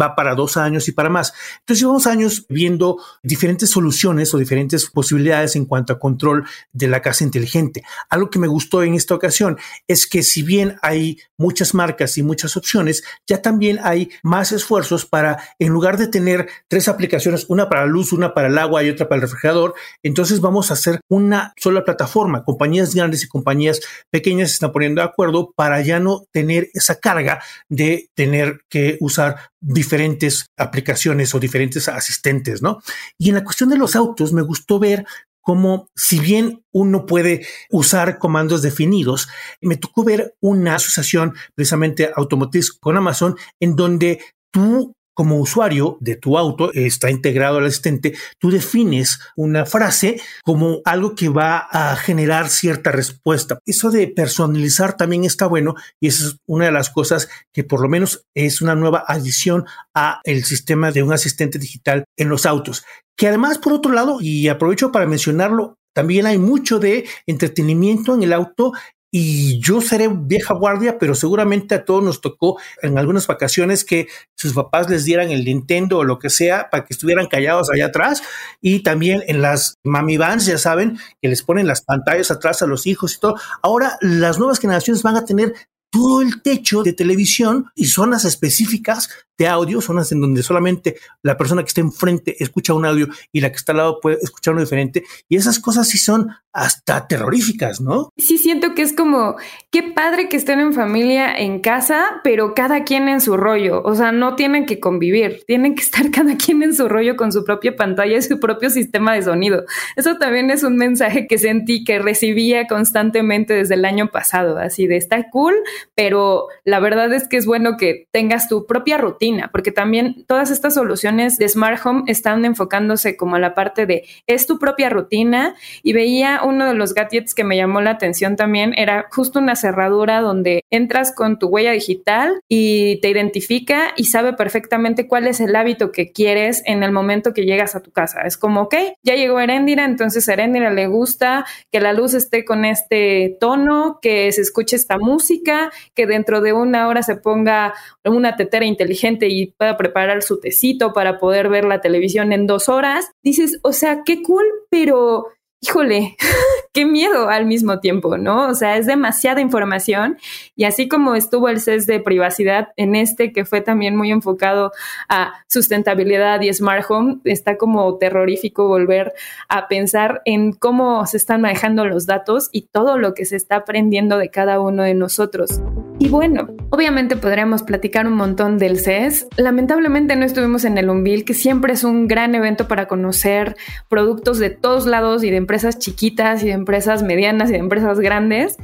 va 0.00 0.14
para 0.14 0.36
dos 0.36 0.56
años 0.56 0.86
y 0.86 0.92
para 0.92 1.08
más. 1.08 1.32
Entonces 1.60 1.80
llevamos 1.80 2.06
años 2.06 2.46
viendo 2.48 2.98
diferentes 3.22 3.70
soluciones 3.70 4.32
o 4.32 4.38
diferentes 4.38 4.86
posibilidades 4.86 5.56
en 5.56 5.64
cuanto 5.64 5.92
a 5.92 5.98
control 5.98 6.46
de 6.72 6.86
la 6.86 7.02
casa 7.02 7.24
inteligente. 7.24 7.82
Algo 8.08 8.30
que 8.30 8.38
me 8.38 8.46
gustó 8.46 8.82
en 8.82 8.94
esta 8.94 9.14
ocasión 9.14 9.58
es 9.88 10.06
que 10.06 10.22
si 10.22 10.42
bien 10.42 10.76
hay 10.82 11.18
muchas 11.36 11.74
marcas 11.74 12.16
y 12.18 12.22
muchas 12.22 12.56
opciones, 12.56 13.02
ya 13.26 13.42
también 13.42 13.78
hay 13.82 14.10
más 14.22 14.52
esfuerzos 14.52 15.04
para, 15.04 15.42
en 15.58 15.68
lugar 15.68 15.98
de 15.98 16.06
tener 16.08 16.48
tres 16.68 16.88
aplicaciones, 16.88 17.15
una 17.48 17.68
para 17.68 17.82
la 17.82 17.86
luz, 17.86 18.12
una 18.12 18.34
para 18.34 18.48
el 18.48 18.58
agua 18.58 18.82
y 18.82 18.90
otra 18.90 19.08
para 19.08 19.16
el 19.16 19.22
refrigerador, 19.22 19.74
entonces 20.02 20.40
vamos 20.40 20.70
a 20.70 20.74
hacer 20.74 21.00
una 21.10 21.52
sola 21.56 21.84
plataforma. 21.84 22.44
Compañías 22.44 22.94
grandes 22.94 23.24
y 23.24 23.28
compañías 23.28 23.80
pequeñas 24.10 24.50
se 24.50 24.54
están 24.54 24.72
poniendo 24.72 25.00
de 25.00 25.08
acuerdo 25.08 25.52
para 25.56 25.80
ya 25.80 26.00
no 26.00 26.24
tener 26.32 26.68
esa 26.74 26.98
carga 27.00 27.42
de 27.68 28.08
tener 28.14 28.60
que 28.68 28.98
usar 29.00 29.50
diferentes 29.60 30.46
aplicaciones 30.56 31.34
o 31.34 31.40
diferentes 31.40 31.88
asistentes, 31.88 32.62
¿no? 32.62 32.80
Y 33.18 33.30
en 33.30 33.36
la 33.36 33.44
cuestión 33.44 33.70
de 33.70 33.78
los 33.78 33.96
autos, 33.96 34.32
me 34.32 34.42
gustó 34.42 34.78
ver 34.78 35.04
cómo, 35.46 35.88
si 35.94 36.18
bien 36.18 36.64
uno 36.72 37.06
puede 37.06 37.46
usar 37.70 38.18
comandos 38.18 38.62
definidos, 38.62 39.28
me 39.60 39.76
tocó 39.76 40.02
ver 40.02 40.34
una 40.40 40.74
asociación 40.74 41.34
precisamente 41.54 42.10
automotriz 42.14 42.72
con 42.72 42.96
Amazon 42.96 43.36
en 43.60 43.76
donde 43.76 44.20
tú 44.52 44.92
como 45.16 45.40
usuario 45.40 45.96
de 46.00 46.16
tu 46.16 46.36
auto, 46.36 46.70
está 46.74 47.10
integrado 47.10 47.56
al 47.56 47.64
asistente, 47.64 48.14
tú 48.38 48.50
defines 48.50 49.18
una 49.34 49.64
frase 49.64 50.20
como 50.44 50.82
algo 50.84 51.14
que 51.14 51.30
va 51.30 51.66
a 51.70 51.96
generar 51.96 52.50
cierta 52.50 52.92
respuesta. 52.92 53.58
Eso 53.64 53.90
de 53.90 54.08
personalizar 54.08 54.94
también 54.98 55.24
está 55.24 55.46
bueno 55.46 55.74
y 55.98 56.08
esa 56.08 56.26
es 56.26 56.36
una 56.46 56.66
de 56.66 56.72
las 56.72 56.90
cosas 56.90 57.30
que 57.50 57.64
por 57.64 57.80
lo 57.80 57.88
menos 57.88 58.26
es 58.34 58.60
una 58.60 58.74
nueva 58.74 59.04
adición 59.08 59.64
a 59.94 60.20
el 60.24 60.44
sistema 60.44 60.92
de 60.92 61.02
un 61.02 61.14
asistente 61.14 61.58
digital 61.58 62.04
en 62.18 62.28
los 62.28 62.44
autos. 62.44 62.84
Que 63.16 63.28
además, 63.28 63.56
por 63.56 63.72
otro 63.72 63.92
lado, 63.92 64.18
y 64.20 64.48
aprovecho 64.48 64.92
para 64.92 65.06
mencionarlo, 65.06 65.78
también 65.94 66.26
hay 66.26 66.36
mucho 66.36 66.78
de 66.78 67.06
entretenimiento 67.26 68.12
en 68.14 68.22
el 68.22 68.34
auto 68.34 68.74
y 69.18 69.58
yo 69.60 69.80
seré 69.80 70.08
vieja 70.08 70.52
guardia, 70.52 70.98
pero 70.98 71.14
seguramente 71.14 71.74
a 71.74 71.86
todos 71.86 72.04
nos 72.04 72.20
tocó 72.20 72.58
en 72.82 72.98
algunas 72.98 73.26
vacaciones 73.26 73.82
que 73.82 74.08
sus 74.34 74.52
papás 74.52 74.90
les 74.90 75.06
dieran 75.06 75.30
el 75.30 75.42
Nintendo 75.42 75.96
o 75.96 76.04
lo 76.04 76.18
que 76.18 76.28
sea 76.28 76.68
para 76.68 76.84
que 76.84 76.92
estuvieran 76.92 77.26
callados 77.26 77.70
allá 77.70 77.86
atrás. 77.86 78.22
Y 78.60 78.80
también 78.80 79.22
en 79.26 79.40
las 79.40 79.78
mami 79.84 80.18
vans, 80.18 80.44
ya 80.44 80.58
saben, 80.58 80.98
que 81.22 81.30
les 81.30 81.42
ponen 81.42 81.66
las 81.66 81.80
pantallas 81.80 82.30
atrás 82.30 82.60
a 82.60 82.66
los 82.66 82.86
hijos 82.86 83.14
y 83.14 83.20
todo. 83.20 83.36
Ahora 83.62 83.96
las 84.02 84.38
nuevas 84.38 84.58
generaciones 84.58 85.02
van 85.02 85.16
a 85.16 85.24
tener 85.24 85.54
todo 85.90 86.20
el 86.20 86.42
techo 86.42 86.82
de 86.82 86.92
televisión 86.92 87.70
y 87.74 87.86
zonas 87.86 88.26
específicas 88.26 89.08
de 89.38 89.48
audio, 89.48 89.80
zonas 89.80 90.12
en 90.12 90.20
donde 90.20 90.42
solamente 90.42 90.96
la 91.22 91.36
persona 91.36 91.62
que 91.62 91.68
está 91.68 91.80
enfrente 91.80 92.42
escucha 92.42 92.74
un 92.74 92.86
audio 92.86 93.08
y 93.32 93.40
la 93.40 93.50
que 93.50 93.56
está 93.56 93.72
al 93.72 93.78
lado 93.78 94.00
puede 94.00 94.18
escuchar 94.22 94.54
uno 94.54 94.62
diferente. 94.62 95.04
Y 95.28 95.36
esas 95.36 95.58
cosas 95.58 95.88
sí 95.88 95.98
son 95.98 96.30
hasta 96.56 97.06
terroríficas, 97.06 97.82
¿no? 97.82 98.08
Sí, 98.16 98.38
siento 98.38 98.74
que 98.74 98.80
es 98.80 98.94
como, 98.94 99.36
qué 99.70 99.82
padre 99.82 100.30
que 100.30 100.38
estén 100.38 100.58
en 100.58 100.72
familia 100.72 101.36
en 101.36 101.60
casa, 101.60 102.22
pero 102.24 102.54
cada 102.54 102.82
quien 102.82 103.10
en 103.10 103.20
su 103.20 103.36
rollo. 103.36 103.82
O 103.82 103.94
sea, 103.94 104.10
no 104.10 104.36
tienen 104.36 104.64
que 104.64 104.80
convivir, 104.80 105.42
tienen 105.46 105.74
que 105.74 105.82
estar 105.82 106.10
cada 106.10 106.36
quien 106.36 106.62
en 106.62 106.74
su 106.74 106.88
rollo 106.88 107.16
con 107.16 107.30
su 107.30 107.44
propia 107.44 107.76
pantalla 107.76 108.16
y 108.16 108.22
su 108.22 108.40
propio 108.40 108.70
sistema 108.70 109.12
de 109.12 109.22
sonido. 109.22 109.64
Eso 109.96 110.16
también 110.16 110.50
es 110.50 110.62
un 110.62 110.76
mensaje 110.76 111.26
que 111.26 111.36
sentí 111.36 111.84
que 111.84 111.98
recibía 111.98 112.66
constantemente 112.66 113.52
desde 113.52 113.74
el 113.74 113.84
año 113.84 114.08
pasado, 114.10 114.56
así 114.58 114.86
de 114.86 114.96
está 114.96 115.28
cool, 115.28 115.54
pero 115.94 116.46
la 116.64 116.80
verdad 116.80 117.12
es 117.12 117.28
que 117.28 117.36
es 117.36 117.44
bueno 117.44 117.76
que 117.76 118.06
tengas 118.12 118.48
tu 118.48 118.66
propia 118.66 118.96
rutina, 118.96 119.25
porque 119.52 119.72
también 119.72 120.24
todas 120.26 120.50
estas 120.50 120.74
soluciones 120.74 121.38
de 121.38 121.48
Smart 121.48 121.84
Home 121.84 122.04
están 122.06 122.44
enfocándose 122.44 123.16
como 123.16 123.36
a 123.36 123.38
la 123.38 123.54
parte 123.54 123.86
de 123.86 124.04
es 124.26 124.46
tu 124.46 124.58
propia 124.58 124.88
rutina 124.88 125.54
y 125.82 125.92
veía 125.92 126.40
uno 126.44 126.66
de 126.66 126.74
los 126.74 126.94
gadgets 126.94 127.34
que 127.34 127.44
me 127.44 127.56
llamó 127.56 127.80
la 127.80 127.90
atención 127.90 128.36
también 128.36 128.74
era 128.76 129.06
justo 129.10 129.38
una 129.38 129.56
cerradura 129.56 130.20
donde 130.20 130.64
entras 130.70 131.14
con 131.14 131.38
tu 131.38 131.48
huella 131.48 131.72
digital 131.72 132.40
y 132.48 133.00
te 133.00 133.10
identifica 133.10 133.92
y 133.96 134.04
sabe 134.04 134.32
perfectamente 134.32 135.06
cuál 135.06 135.26
es 135.26 135.40
el 135.40 135.56
hábito 135.56 135.92
que 135.92 136.12
quieres 136.12 136.62
en 136.66 136.82
el 136.82 136.92
momento 136.92 137.32
que 137.32 137.44
llegas 137.44 137.74
a 137.74 137.82
tu 137.82 137.90
casa. 137.90 138.22
Es 138.22 138.36
como, 138.36 138.62
ok, 138.62 138.74
ya 139.02 139.14
llegó 139.14 139.40
Erendira, 139.40 139.84
entonces 139.84 140.28
a 140.28 140.34
Erendira 140.34 140.70
le 140.70 140.86
gusta 140.86 141.46
que 141.70 141.80
la 141.80 141.92
luz 141.92 142.14
esté 142.14 142.44
con 142.44 142.64
este 142.64 143.36
tono, 143.40 143.98
que 144.00 144.30
se 144.32 144.42
escuche 144.42 144.76
esta 144.76 144.98
música 144.98 145.70
que 145.94 146.06
dentro 146.06 146.40
de 146.40 146.52
una 146.52 146.88
hora 146.88 147.02
se 147.02 147.16
ponga 147.16 147.74
una 148.04 148.36
tetera 148.36 148.64
inteligente 148.64 149.15
y 149.22 149.54
pueda 149.56 149.76
preparar 149.76 150.22
su 150.22 150.38
tecito 150.40 150.92
para 150.92 151.18
poder 151.18 151.48
ver 151.48 151.64
la 151.64 151.80
televisión 151.80 152.32
en 152.32 152.46
dos 152.46 152.68
horas, 152.68 153.10
dices, 153.22 153.58
o 153.62 153.72
sea, 153.72 154.02
qué 154.04 154.22
cool, 154.22 154.44
pero 154.70 155.28
híjole, 155.60 156.16
qué 156.72 156.84
miedo 156.84 157.28
al 157.28 157.46
mismo 157.46 157.80
tiempo, 157.80 158.18
¿no? 158.18 158.48
O 158.48 158.54
sea, 158.54 158.76
es 158.76 158.86
demasiada 158.86 159.40
información 159.40 160.18
y 160.54 160.64
así 160.64 160.88
como 160.88 161.14
estuvo 161.14 161.48
el 161.48 161.60
CES 161.60 161.86
de 161.86 162.00
privacidad 162.00 162.68
en 162.76 162.94
este, 162.94 163.32
que 163.32 163.44
fue 163.44 163.60
también 163.60 163.96
muy 163.96 164.10
enfocado 164.10 164.72
a 165.08 165.32
sustentabilidad 165.48 166.40
y 166.42 166.52
smart 166.52 166.84
home, 166.88 167.18
está 167.24 167.56
como 167.56 167.96
terrorífico 167.98 168.68
volver 168.68 169.12
a 169.48 169.68
pensar 169.68 170.22
en 170.24 170.52
cómo 170.52 171.06
se 171.06 171.16
están 171.16 171.40
manejando 171.40 171.84
los 171.86 172.06
datos 172.06 172.48
y 172.52 172.62
todo 172.62 172.98
lo 172.98 173.14
que 173.14 173.24
se 173.24 173.36
está 173.36 173.56
aprendiendo 173.56 174.18
de 174.18 174.30
cada 174.30 174.60
uno 174.60 174.82
de 174.82 174.94
nosotros. 174.94 175.60
Y 175.98 176.08
bueno, 176.10 176.48
obviamente 176.70 177.16
podríamos 177.16 177.62
platicar 177.62 178.06
un 178.06 178.12
montón 178.12 178.58
del 178.58 178.78
CES. 178.78 179.28
Lamentablemente 179.38 180.14
no 180.14 180.26
estuvimos 180.26 180.64
en 180.64 180.76
el 180.76 180.90
Unville, 180.90 181.24
que 181.24 181.32
siempre 181.32 181.72
es 181.72 181.84
un 181.84 182.06
gran 182.06 182.34
evento 182.34 182.68
para 182.68 182.86
conocer 182.86 183.56
productos 183.88 184.38
de 184.38 184.50
todos 184.50 184.86
lados 184.86 185.24
y 185.24 185.30
de 185.30 185.36
empresas 185.36 185.78
chiquitas 185.78 186.42
y 186.42 186.48
de 186.48 186.52
empresas 186.52 187.02
medianas 187.02 187.48
y 187.48 187.54
de 187.54 187.60
empresas 187.60 187.98
grandes. 187.98 188.56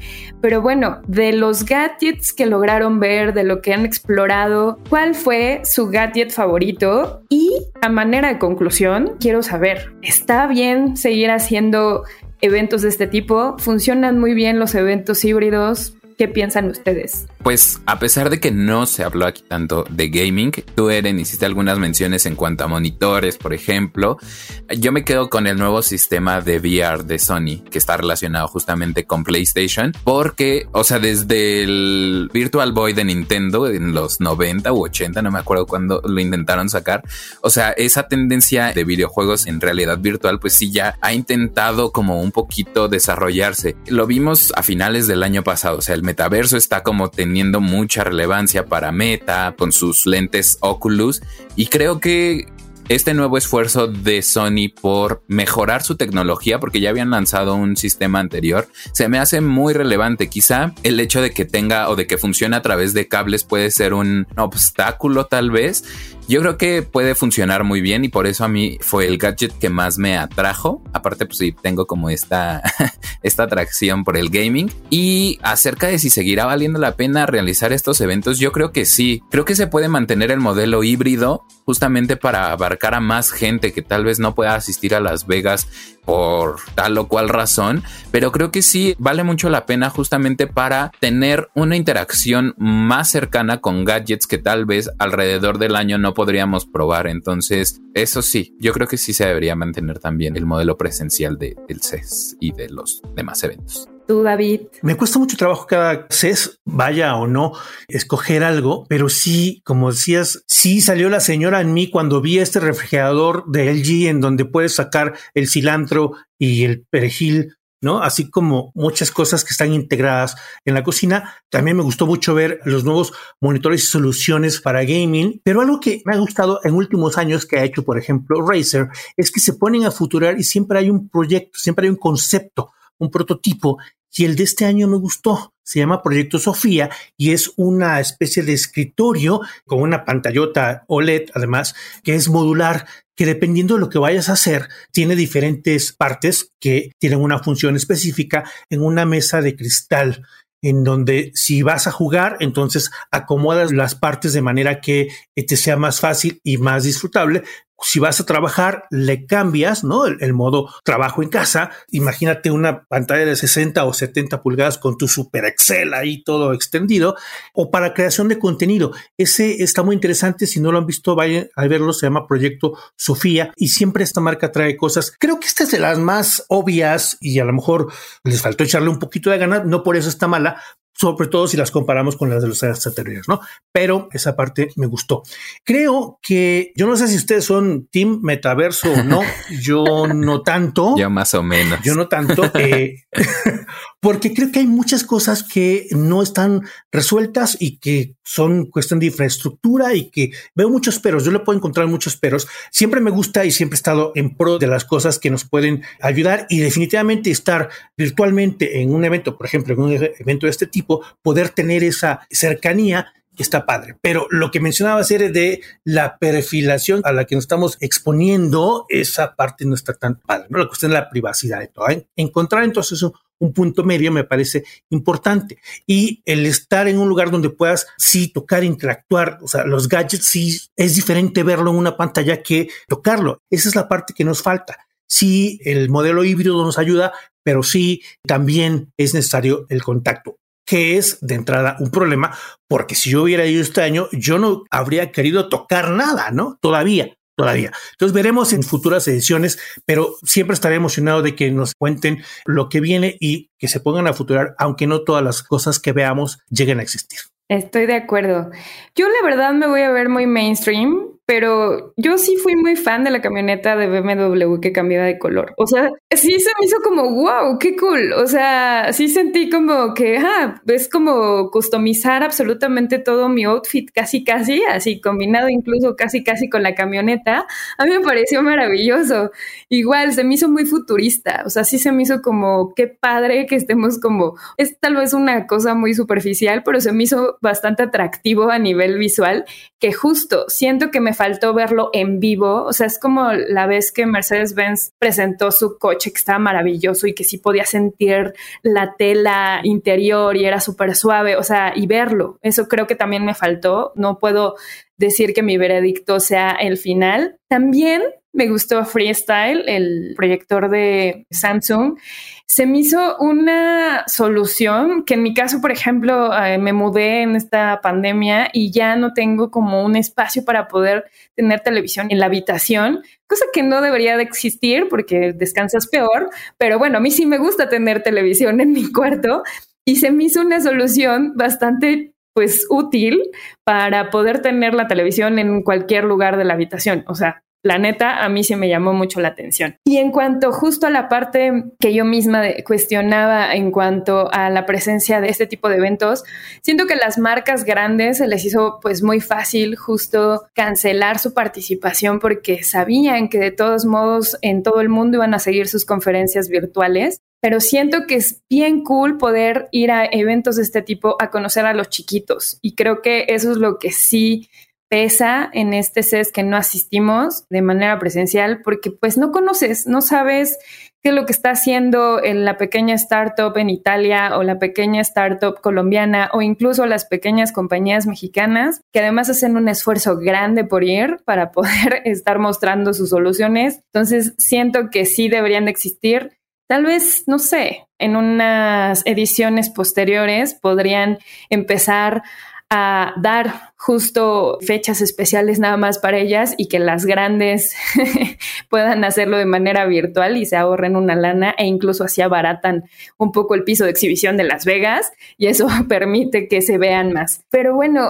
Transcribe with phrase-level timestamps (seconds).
[0.43, 5.63] Pero bueno, de los gadgets que lograron ver, de lo que han explorado, ¿cuál fue
[5.65, 7.23] su gadget favorito?
[7.31, 12.05] Y a manera de conclusión, quiero saber, ¿está bien seguir haciendo
[12.43, 13.57] eventos de este tipo?
[13.59, 15.97] ¿Funcionan muy bien los eventos híbridos?
[16.17, 17.27] ¿Qué piensan ustedes?
[17.43, 21.47] Pues a pesar de que no se habló aquí tanto de gaming, tú Eren hiciste
[21.47, 24.19] algunas menciones en cuanto a monitores, por ejemplo.
[24.79, 29.05] Yo me quedo con el nuevo sistema de VR de Sony que está relacionado justamente
[29.05, 34.85] con PlayStation, porque, o sea, desde el Virtual Boy de Nintendo en los 90 u
[34.85, 37.03] 80, no me acuerdo cuándo lo intentaron sacar,
[37.41, 42.21] o sea, esa tendencia de videojuegos en realidad virtual, pues sí ya ha intentado como
[42.21, 43.77] un poquito desarrollarse.
[43.87, 48.05] Lo vimos a finales del año pasado, o sea, el metaverso está como teniendo mucha
[48.05, 51.23] relevancia para Meta con sus lentes Oculus
[51.57, 52.47] y creo que
[52.89, 58.19] este nuevo esfuerzo de Sony por mejorar su tecnología, porque ya habían lanzado un sistema
[58.19, 60.29] anterior, se me hace muy relevante.
[60.29, 63.71] Quizá el hecho de que tenga o de que funcione a través de cables puede
[63.71, 65.85] ser un obstáculo tal vez,
[66.29, 69.53] Yo creo que puede funcionar muy bien y por eso a mí fue el gadget
[69.59, 70.83] que más me atrajo.
[70.93, 72.63] Aparte, pues sí, tengo como esta,
[73.23, 74.73] esta atracción por el gaming.
[74.89, 79.23] Y acerca de si seguirá valiendo la pena realizar estos eventos, yo creo que sí.
[79.31, 83.83] Creo que se puede mantener el modelo híbrido justamente para abarcar a más gente que
[83.83, 85.69] tal vez no pueda asistir a Las Vegas
[86.05, 90.91] por tal o cual razón, pero creo que sí vale mucho la pena justamente para
[90.99, 96.67] tener una interacción más cercana con gadgets que tal vez alrededor del año no podríamos
[96.67, 97.09] probar.
[97.09, 101.57] Entonces, eso sí, yo creo que sí se debería mantener también el modelo presencial de,
[101.67, 103.89] del CES y de los demás eventos.
[104.07, 104.61] Tú, David.
[104.83, 107.55] Me cuesta mucho trabajo cada CES, vaya o no,
[107.89, 112.61] escoger algo, pero sí, como decías, sí salió la señora en mí cuando vi este
[112.61, 118.03] refrigerador de LG en donde puedes sacar el cilantro y el perejil ¿no?
[118.03, 121.35] Así como muchas cosas que están integradas en la cocina.
[121.51, 126.01] También me gustó mucho ver los nuevos monitores y soluciones para gaming, pero algo que
[126.07, 129.55] me ha gustado en últimos años que ha hecho, por ejemplo, Razer, es que se
[129.55, 133.79] ponen a futurar y siempre hay un proyecto, siempre hay un concepto, un prototipo
[134.15, 135.55] y el de este año me gustó.
[135.65, 141.75] Se llama Proyecto Sofía y es una especie de escritorio con una pantallota OLED, además,
[142.03, 146.93] que es modular, que dependiendo de lo que vayas a hacer, tiene diferentes partes que
[146.99, 150.27] tienen una función específica en una mesa de cristal
[150.63, 155.77] en donde si vas a jugar, entonces acomodas las partes de manera que te sea
[155.77, 157.43] más fácil y más disfrutable,
[157.83, 160.07] si vas a trabajar, le cambias, ¿no?
[160.07, 161.71] El, modo trabajo en casa.
[161.91, 167.17] Imagínate una pantalla de 60 o 70 pulgadas con tu super Excel ahí todo extendido.
[167.53, 168.93] O para creación de contenido.
[169.19, 170.47] Ese está muy interesante.
[170.47, 171.93] Si no lo han visto, vayan a verlo.
[171.93, 175.13] Se llama Proyecto Sofía y siempre esta marca trae cosas.
[175.19, 177.93] Creo que esta es de las más obvias y a lo mejor
[178.25, 179.67] les faltó echarle un poquito de ganas.
[179.67, 180.63] No por eso está mala,
[180.95, 183.41] sobre todo si las comparamos con las de los años anteriores, ¿no?
[183.73, 185.23] Pero esa parte me gustó.
[185.65, 189.21] Creo que, yo no sé si ustedes son team metaverso o no,
[189.63, 190.97] yo no tanto.
[190.97, 191.81] Yo más o menos.
[191.83, 193.05] Yo no tanto, eh,
[194.03, 199.07] porque creo que hay muchas cosas que no están resueltas y que son cuestión de
[199.07, 201.25] infraestructura y que veo muchos peros.
[201.25, 202.49] Yo le puedo encontrar muchos peros.
[202.73, 205.85] Siempre me gusta y siempre he estado en pro de las cosas que nos pueden
[206.01, 210.67] ayudar y definitivamente estar virtualmente en un evento, por ejemplo, en un evento de este
[210.67, 213.97] tipo, poder tener esa cercanía está padre.
[214.01, 219.35] Pero lo que mencionaba era de la perfilación a la que nos estamos exponiendo, esa
[219.35, 220.59] parte no está tan padre, ¿no?
[220.59, 221.89] La cuestión de la privacidad de todo.
[221.89, 222.07] ¿eh?
[222.17, 223.03] Encontrar entonces
[223.43, 225.59] un punto medio me parece importante.
[225.87, 230.25] Y el estar en un lugar donde puedas sí tocar, interactuar, o sea, los gadgets
[230.25, 233.43] sí es diferente verlo en una pantalla que tocarlo.
[233.51, 234.79] Esa es la parte que nos falta.
[235.09, 241.19] Sí, el modelo híbrido nos ayuda, pero sí también es necesario el contacto que es
[241.21, 245.49] de entrada un problema, porque si yo hubiera ido este año, yo no habría querido
[245.49, 246.57] tocar nada, ¿no?
[246.63, 247.73] Todavía, todavía.
[247.93, 252.81] Entonces veremos en futuras ediciones, pero siempre estaré emocionado de que nos cuenten lo que
[252.81, 256.81] viene y que se pongan a futurar, aunque no todas las cosas que veamos lleguen
[256.81, 257.21] a existir.
[257.49, 258.51] Estoy de acuerdo.
[258.95, 263.05] Yo la verdad me voy a ver muy mainstream pero yo sí fui muy fan
[263.05, 265.55] de la camioneta de BMW que cambiaba de color.
[265.57, 268.13] O sea, sí se me hizo como, wow, qué cool.
[268.13, 274.25] O sea, sí sentí como que, ah, es como customizar absolutamente todo mi outfit, casi,
[274.25, 277.47] casi, así combinado incluso casi, casi con la camioneta.
[277.79, 279.31] A mí me pareció maravilloso.
[279.71, 281.45] Igual, se me hizo muy futurista.
[281.47, 285.15] O sea, sí se me hizo como, qué padre que estemos como, es tal vez
[285.15, 289.47] una cosa muy superficial, pero se me hizo bastante atractivo a nivel visual,
[289.79, 292.65] que justo siento que me faltó verlo en vivo.
[292.65, 297.15] O sea, es como la vez que Mercedes-Benz presentó su coche que estaba maravilloso y
[297.15, 301.37] que sí podía sentir la tela interior y era súper suave.
[301.37, 302.39] O sea, y verlo.
[302.43, 303.93] Eso creo que también me faltó.
[303.95, 304.57] No puedo
[304.97, 307.37] decir que mi veredicto sea el final.
[307.49, 311.99] También me gustó Freestyle, el proyector de Samsung.
[312.53, 317.35] Se me hizo una solución que en mi caso, por ejemplo, eh, me mudé en
[317.35, 322.27] esta pandemia y ya no tengo como un espacio para poder tener televisión en la
[322.27, 327.25] habitación, cosa que no debería de existir porque descansas peor, pero bueno, a mí sí
[327.25, 329.45] me gusta tener televisión en mi cuarto
[329.87, 333.31] y se me hizo una solución bastante pues útil
[333.65, 337.03] para poder tener la televisión en cualquier lugar de la habitación.
[337.07, 339.77] O sea, la neta, a mí sí me llamó mucho la atención.
[339.85, 344.67] Y en cuanto justo a la parte que yo misma cuestionaba en cuanto a la
[344.67, 346.25] presencia de este tipo de eventos,
[346.63, 352.19] siento que las marcas grandes se les hizo pues muy fácil justo cancelar su participación
[352.19, 356.49] porque sabían que de todos modos en todo el mundo iban a seguir sus conferencias
[356.49, 361.31] virtuales pero siento que es bien cool poder ir a eventos de este tipo a
[361.31, 364.49] conocer a los chiquitos y creo que eso es lo que sí
[364.93, 370.03] pesa en este CES que no asistimos de manera presencial porque pues no conoces, no
[370.03, 370.59] sabes
[371.03, 375.01] qué es lo que está haciendo en la pequeña startup en Italia o la pequeña
[375.01, 380.85] startup colombiana o incluso las pequeñas compañías mexicanas que además hacen un esfuerzo grande por
[380.85, 383.81] ir para poder estar mostrando sus soluciones.
[383.95, 386.33] Entonces siento que sí deberían de existir.
[386.69, 391.17] Tal vez, no sé, en unas ediciones posteriores podrían
[391.49, 392.23] empezar
[392.75, 397.77] a dar justo fechas especiales nada más para ellas y que las grandes
[398.71, 402.85] puedan hacerlo de manera virtual y se ahorren una lana e incluso así abaratan
[403.19, 407.13] un poco el piso de exhibición de Las Vegas y eso permite que se vean
[407.13, 407.45] más.
[407.51, 408.09] Pero bueno,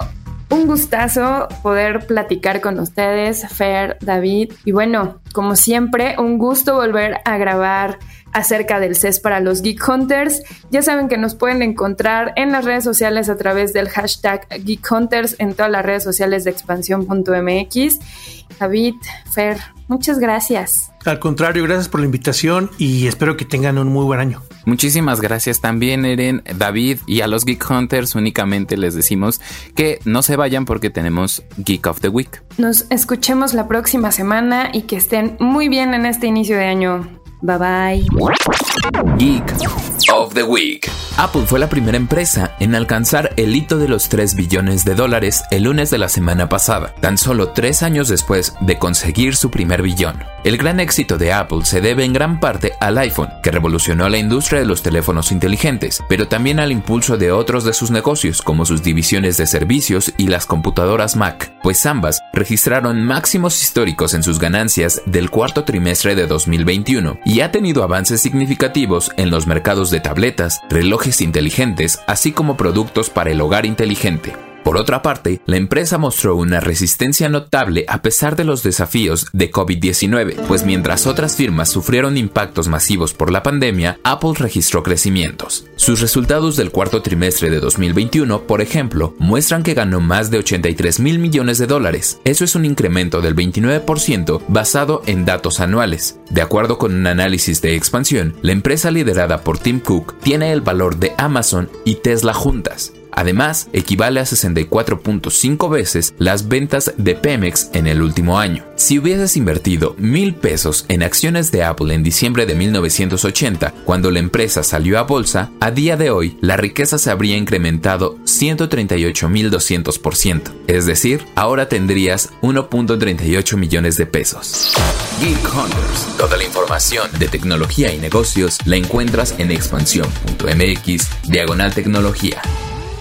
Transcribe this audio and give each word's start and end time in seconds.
un 0.50 0.68
gustazo 0.68 1.48
poder 1.64 2.06
platicar 2.06 2.60
con 2.60 2.78
ustedes, 2.78 3.44
Fer, 3.48 3.96
David. 4.00 4.52
Y 4.64 4.70
bueno, 4.70 5.20
como 5.32 5.56
siempre, 5.56 6.14
un 6.18 6.38
gusto 6.38 6.76
volver 6.76 7.16
a 7.24 7.36
grabar 7.36 7.98
acerca 8.32 8.80
del 8.80 8.96
CES 8.96 9.20
para 9.20 9.40
los 9.40 9.62
Geek 9.62 9.86
Hunters. 9.88 10.42
Ya 10.70 10.82
saben 10.82 11.08
que 11.08 11.18
nos 11.18 11.34
pueden 11.34 11.62
encontrar 11.62 12.32
en 12.36 12.52
las 12.52 12.64
redes 12.64 12.84
sociales 12.84 13.28
a 13.28 13.36
través 13.36 13.72
del 13.72 13.88
hashtag 13.88 14.46
Geek 14.64 14.86
Hunters 14.90 15.36
en 15.38 15.54
todas 15.54 15.70
las 15.70 15.84
redes 15.84 16.02
sociales 16.04 16.44
de 16.44 16.50
expansión.mx. 16.50 17.98
David, 18.58 18.94
Fer, 19.32 19.58
muchas 19.88 20.18
gracias. 20.18 20.92
Al 21.04 21.18
contrario, 21.18 21.64
gracias 21.64 21.88
por 21.88 22.00
la 22.00 22.06
invitación 22.06 22.70
y 22.78 23.06
espero 23.06 23.36
que 23.36 23.44
tengan 23.44 23.78
un 23.78 23.88
muy 23.88 24.04
buen 24.04 24.20
año. 24.20 24.42
Muchísimas 24.66 25.20
gracias 25.20 25.60
también, 25.60 26.04
Eren, 26.04 26.44
David 26.56 26.98
y 27.06 27.22
a 27.22 27.26
los 27.26 27.44
Geek 27.44 27.68
Hunters 27.68 28.14
únicamente 28.14 28.76
les 28.76 28.94
decimos 28.94 29.40
que 29.74 29.98
no 30.04 30.22
se 30.22 30.36
vayan 30.36 30.64
porque 30.64 30.90
tenemos 30.90 31.42
Geek 31.56 31.86
of 31.88 32.00
the 32.00 32.08
Week. 32.08 32.42
Nos 32.58 32.86
escuchemos 32.90 33.54
la 33.54 33.66
próxima 33.66 34.12
semana 34.12 34.70
y 34.72 34.82
que 34.82 34.96
estén 34.96 35.36
muy 35.40 35.68
bien 35.68 35.94
en 35.94 36.06
este 36.06 36.28
inicio 36.28 36.56
de 36.56 36.66
año. 36.66 37.21
Bye 37.42 37.58
bye. 37.58 38.06
Geek 39.18 39.42
of 40.12 40.32
the 40.34 40.44
Week. 40.44 40.88
Apple 41.16 41.42
fue 41.46 41.58
la 41.58 41.68
primera 41.68 41.96
empresa 41.96 42.54
en 42.60 42.76
alcanzar 42.76 43.30
el 43.36 43.54
hito 43.56 43.78
de 43.78 43.88
los 43.88 44.08
3 44.08 44.36
billones 44.36 44.84
de 44.84 44.94
dólares 44.94 45.42
el 45.50 45.64
lunes 45.64 45.90
de 45.90 45.98
la 45.98 46.08
semana 46.08 46.48
pasada, 46.48 46.94
tan 47.00 47.18
solo 47.18 47.50
tres 47.50 47.82
años 47.82 48.06
después 48.08 48.54
de 48.60 48.78
conseguir 48.78 49.34
su 49.34 49.50
primer 49.50 49.82
billón. 49.82 50.22
El 50.44 50.56
gran 50.56 50.80
éxito 50.80 51.18
de 51.18 51.32
Apple 51.32 51.64
se 51.64 51.80
debe 51.80 52.04
en 52.04 52.12
gran 52.12 52.40
parte 52.40 52.72
al 52.80 52.98
iPhone, 52.98 53.28
que 53.44 53.52
revolucionó 53.52 54.08
la 54.08 54.18
industria 54.18 54.58
de 54.58 54.66
los 54.66 54.82
teléfonos 54.82 55.30
inteligentes, 55.30 56.02
pero 56.08 56.26
también 56.26 56.58
al 56.58 56.72
impulso 56.72 57.16
de 57.16 57.30
otros 57.30 57.62
de 57.62 57.72
sus 57.72 57.92
negocios, 57.92 58.42
como 58.42 58.66
sus 58.66 58.82
divisiones 58.82 59.36
de 59.36 59.46
servicios 59.46 60.12
y 60.16 60.26
las 60.26 60.46
computadoras 60.46 61.14
Mac, 61.14 61.52
pues 61.62 61.86
ambas 61.86 62.20
registraron 62.32 63.04
máximos 63.04 63.62
históricos 63.62 64.14
en 64.14 64.24
sus 64.24 64.40
ganancias 64.40 65.00
del 65.06 65.30
cuarto 65.30 65.62
trimestre 65.62 66.16
de 66.16 66.26
2021 66.26 67.20
y 67.24 67.40
ha 67.40 67.52
tenido 67.52 67.84
avances 67.84 68.20
significativos 68.20 69.12
en 69.16 69.30
los 69.30 69.46
mercados 69.46 69.92
de 69.92 70.00
tabletas, 70.00 70.60
relojes 70.68 71.20
inteligentes, 71.20 72.00
así 72.08 72.32
como 72.32 72.56
productos 72.56 73.10
para 73.10 73.30
el 73.30 73.40
hogar 73.40 73.64
inteligente. 73.64 74.32
Por 74.64 74.76
otra 74.76 75.02
parte, 75.02 75.40
la 75.46 75.56
empresa 75.56 75.98
mostró 75.98 76.36
una 76.36 76.60
resistencia 76.60 77.28
notable 77.28 77.84
a 77.88 78.00
pesar 78.00 78.36
de 78.36 78.44
los 78.44 78.62
desafíos 78.62 79.26
de 79.32 79.50
COVID-19, 79.50 80.36
pues 80.46 80.64
mientras 80.64 81.06
otras 81.06 81.36
firmas 81.36 81.68
sufrieron 81.68 82.16
impactos 82.16 82.68
masivos 82.68 83.12
por 83.12 83.32
la 83.32 83.42
pandemia, 83.42 83.98
Apple 84.04 84.34
registró 84.36 84.82
crecimientos. 84.82 85.66
Sus 85.76 86.00
resultados 86.00 86.56
del 86.56 86.70
cuarto 86.70 87.02
trimestre 87.02 87.50
de 87.50 87.58
2021, 87.58 88.42
por 88.42 88.60
ejemplo, 88.60 89.16
muestran 89.18 89.64
que 89.64 89.74
ganó 89.74 90.00
más 90.00 90.30
de 90.30 90.38
83 90.38 91.00
mil 91.00 91.18
millones 91.18 91.58
de 91.58 91.66
dólares. 91.66 92.20
Eso 92.24 92.44
es 92.44 92.54
un 92.54 92.64
incremento 92.64 93.20
del 93.20 93.34
29% 93.34 94.42
basado 94.46 95.02
en 95.06 95.24
datos 95.24 95.58
anuales. 95.58 96.20
De 96.30 96.40
acuerdo 96.40 96.78
con 96.78 96.94
un 96.94 97.06
análisis 97.08 97.60
de 97.62 97.74
expansión, 97.74 98.36
la 98.42 98.52
empresa 98.52 98.90
liderada 98.92 99.42
por 99.42 99.58
Tim 99.58 99.80
Cook 99.80 100.18
tiene 100.20 100.52
el 100.52 100.60
valor 100.60 100.98
de 100.98 101.12
Amazon 101.18 101.68
y 101.84 101.96
Tesla 101.96 102.32
juntas. 102.32 102.92
Además, 103.12 103.68
equivale 103.72 104.20
a 104.20 104.24
64.5 104.24 105.70
veces 105.70 106.14
las 106.18 106.48
ventas 106.48 106.94
de 106.96 107.14
Pemex 107.14 107.70
en 107.74 107.86
el 107.86 108.02
último 108.02 108.38
año. 108.38 108.64
Si 108.76 108.98
hubieses 108.98 109.36
invertido 109.36 109.94
mil 109.98 110.34
pesos 110.34 110.86
en 110.88 111.02
acciones 111.02 111.52
de 111.52 111.62
Apple 111.62 111.94
en 111.94 112.02
diciembre 112.02 112.46
de 112.46 112.54
1980, 112.54 113.74
cuando 113.84 114.10
la 114.10 114.18
empresa 114.18 114.62
salió 114.62 114.98
a 114.98 115.02
bolsa, 115.02 115.50
a 115.60 115.70
día 115.70 115.96
de 115.96 116.10
hoy 116.10 116.38
la 116.40 116.56
riqueza 116.56 116.98
se 116.98 117.10
habría 117.10 117.36
incrementado 117.36 118.18
138.200%. 118.24 120.52
Es 120.66 120.86
decir, 120.86 121.24
ahora 121.34 121.68
tendrías 121.68 122.30
1.38 122.40 123.56
millones 123.56 123.96
de 123.96 124.06
pesos. 124.06 124.72
Geek 125.20 125.54
Hunters. 125.54 126.16
Toda 126.16 126.36
la 126.36 126.44
información 126.44 127.08
de 127.18 127.28
tecnología 127.28 127.92
y 127.92 127.98
negocios 127.98 128.58
la 128.64 128.76
encuentras 128.76 129.34
en 129.38 129.50
expansión.mx, 129.50 131.08
diagonal 131.28 131.74
tecnología. 131.74 132.40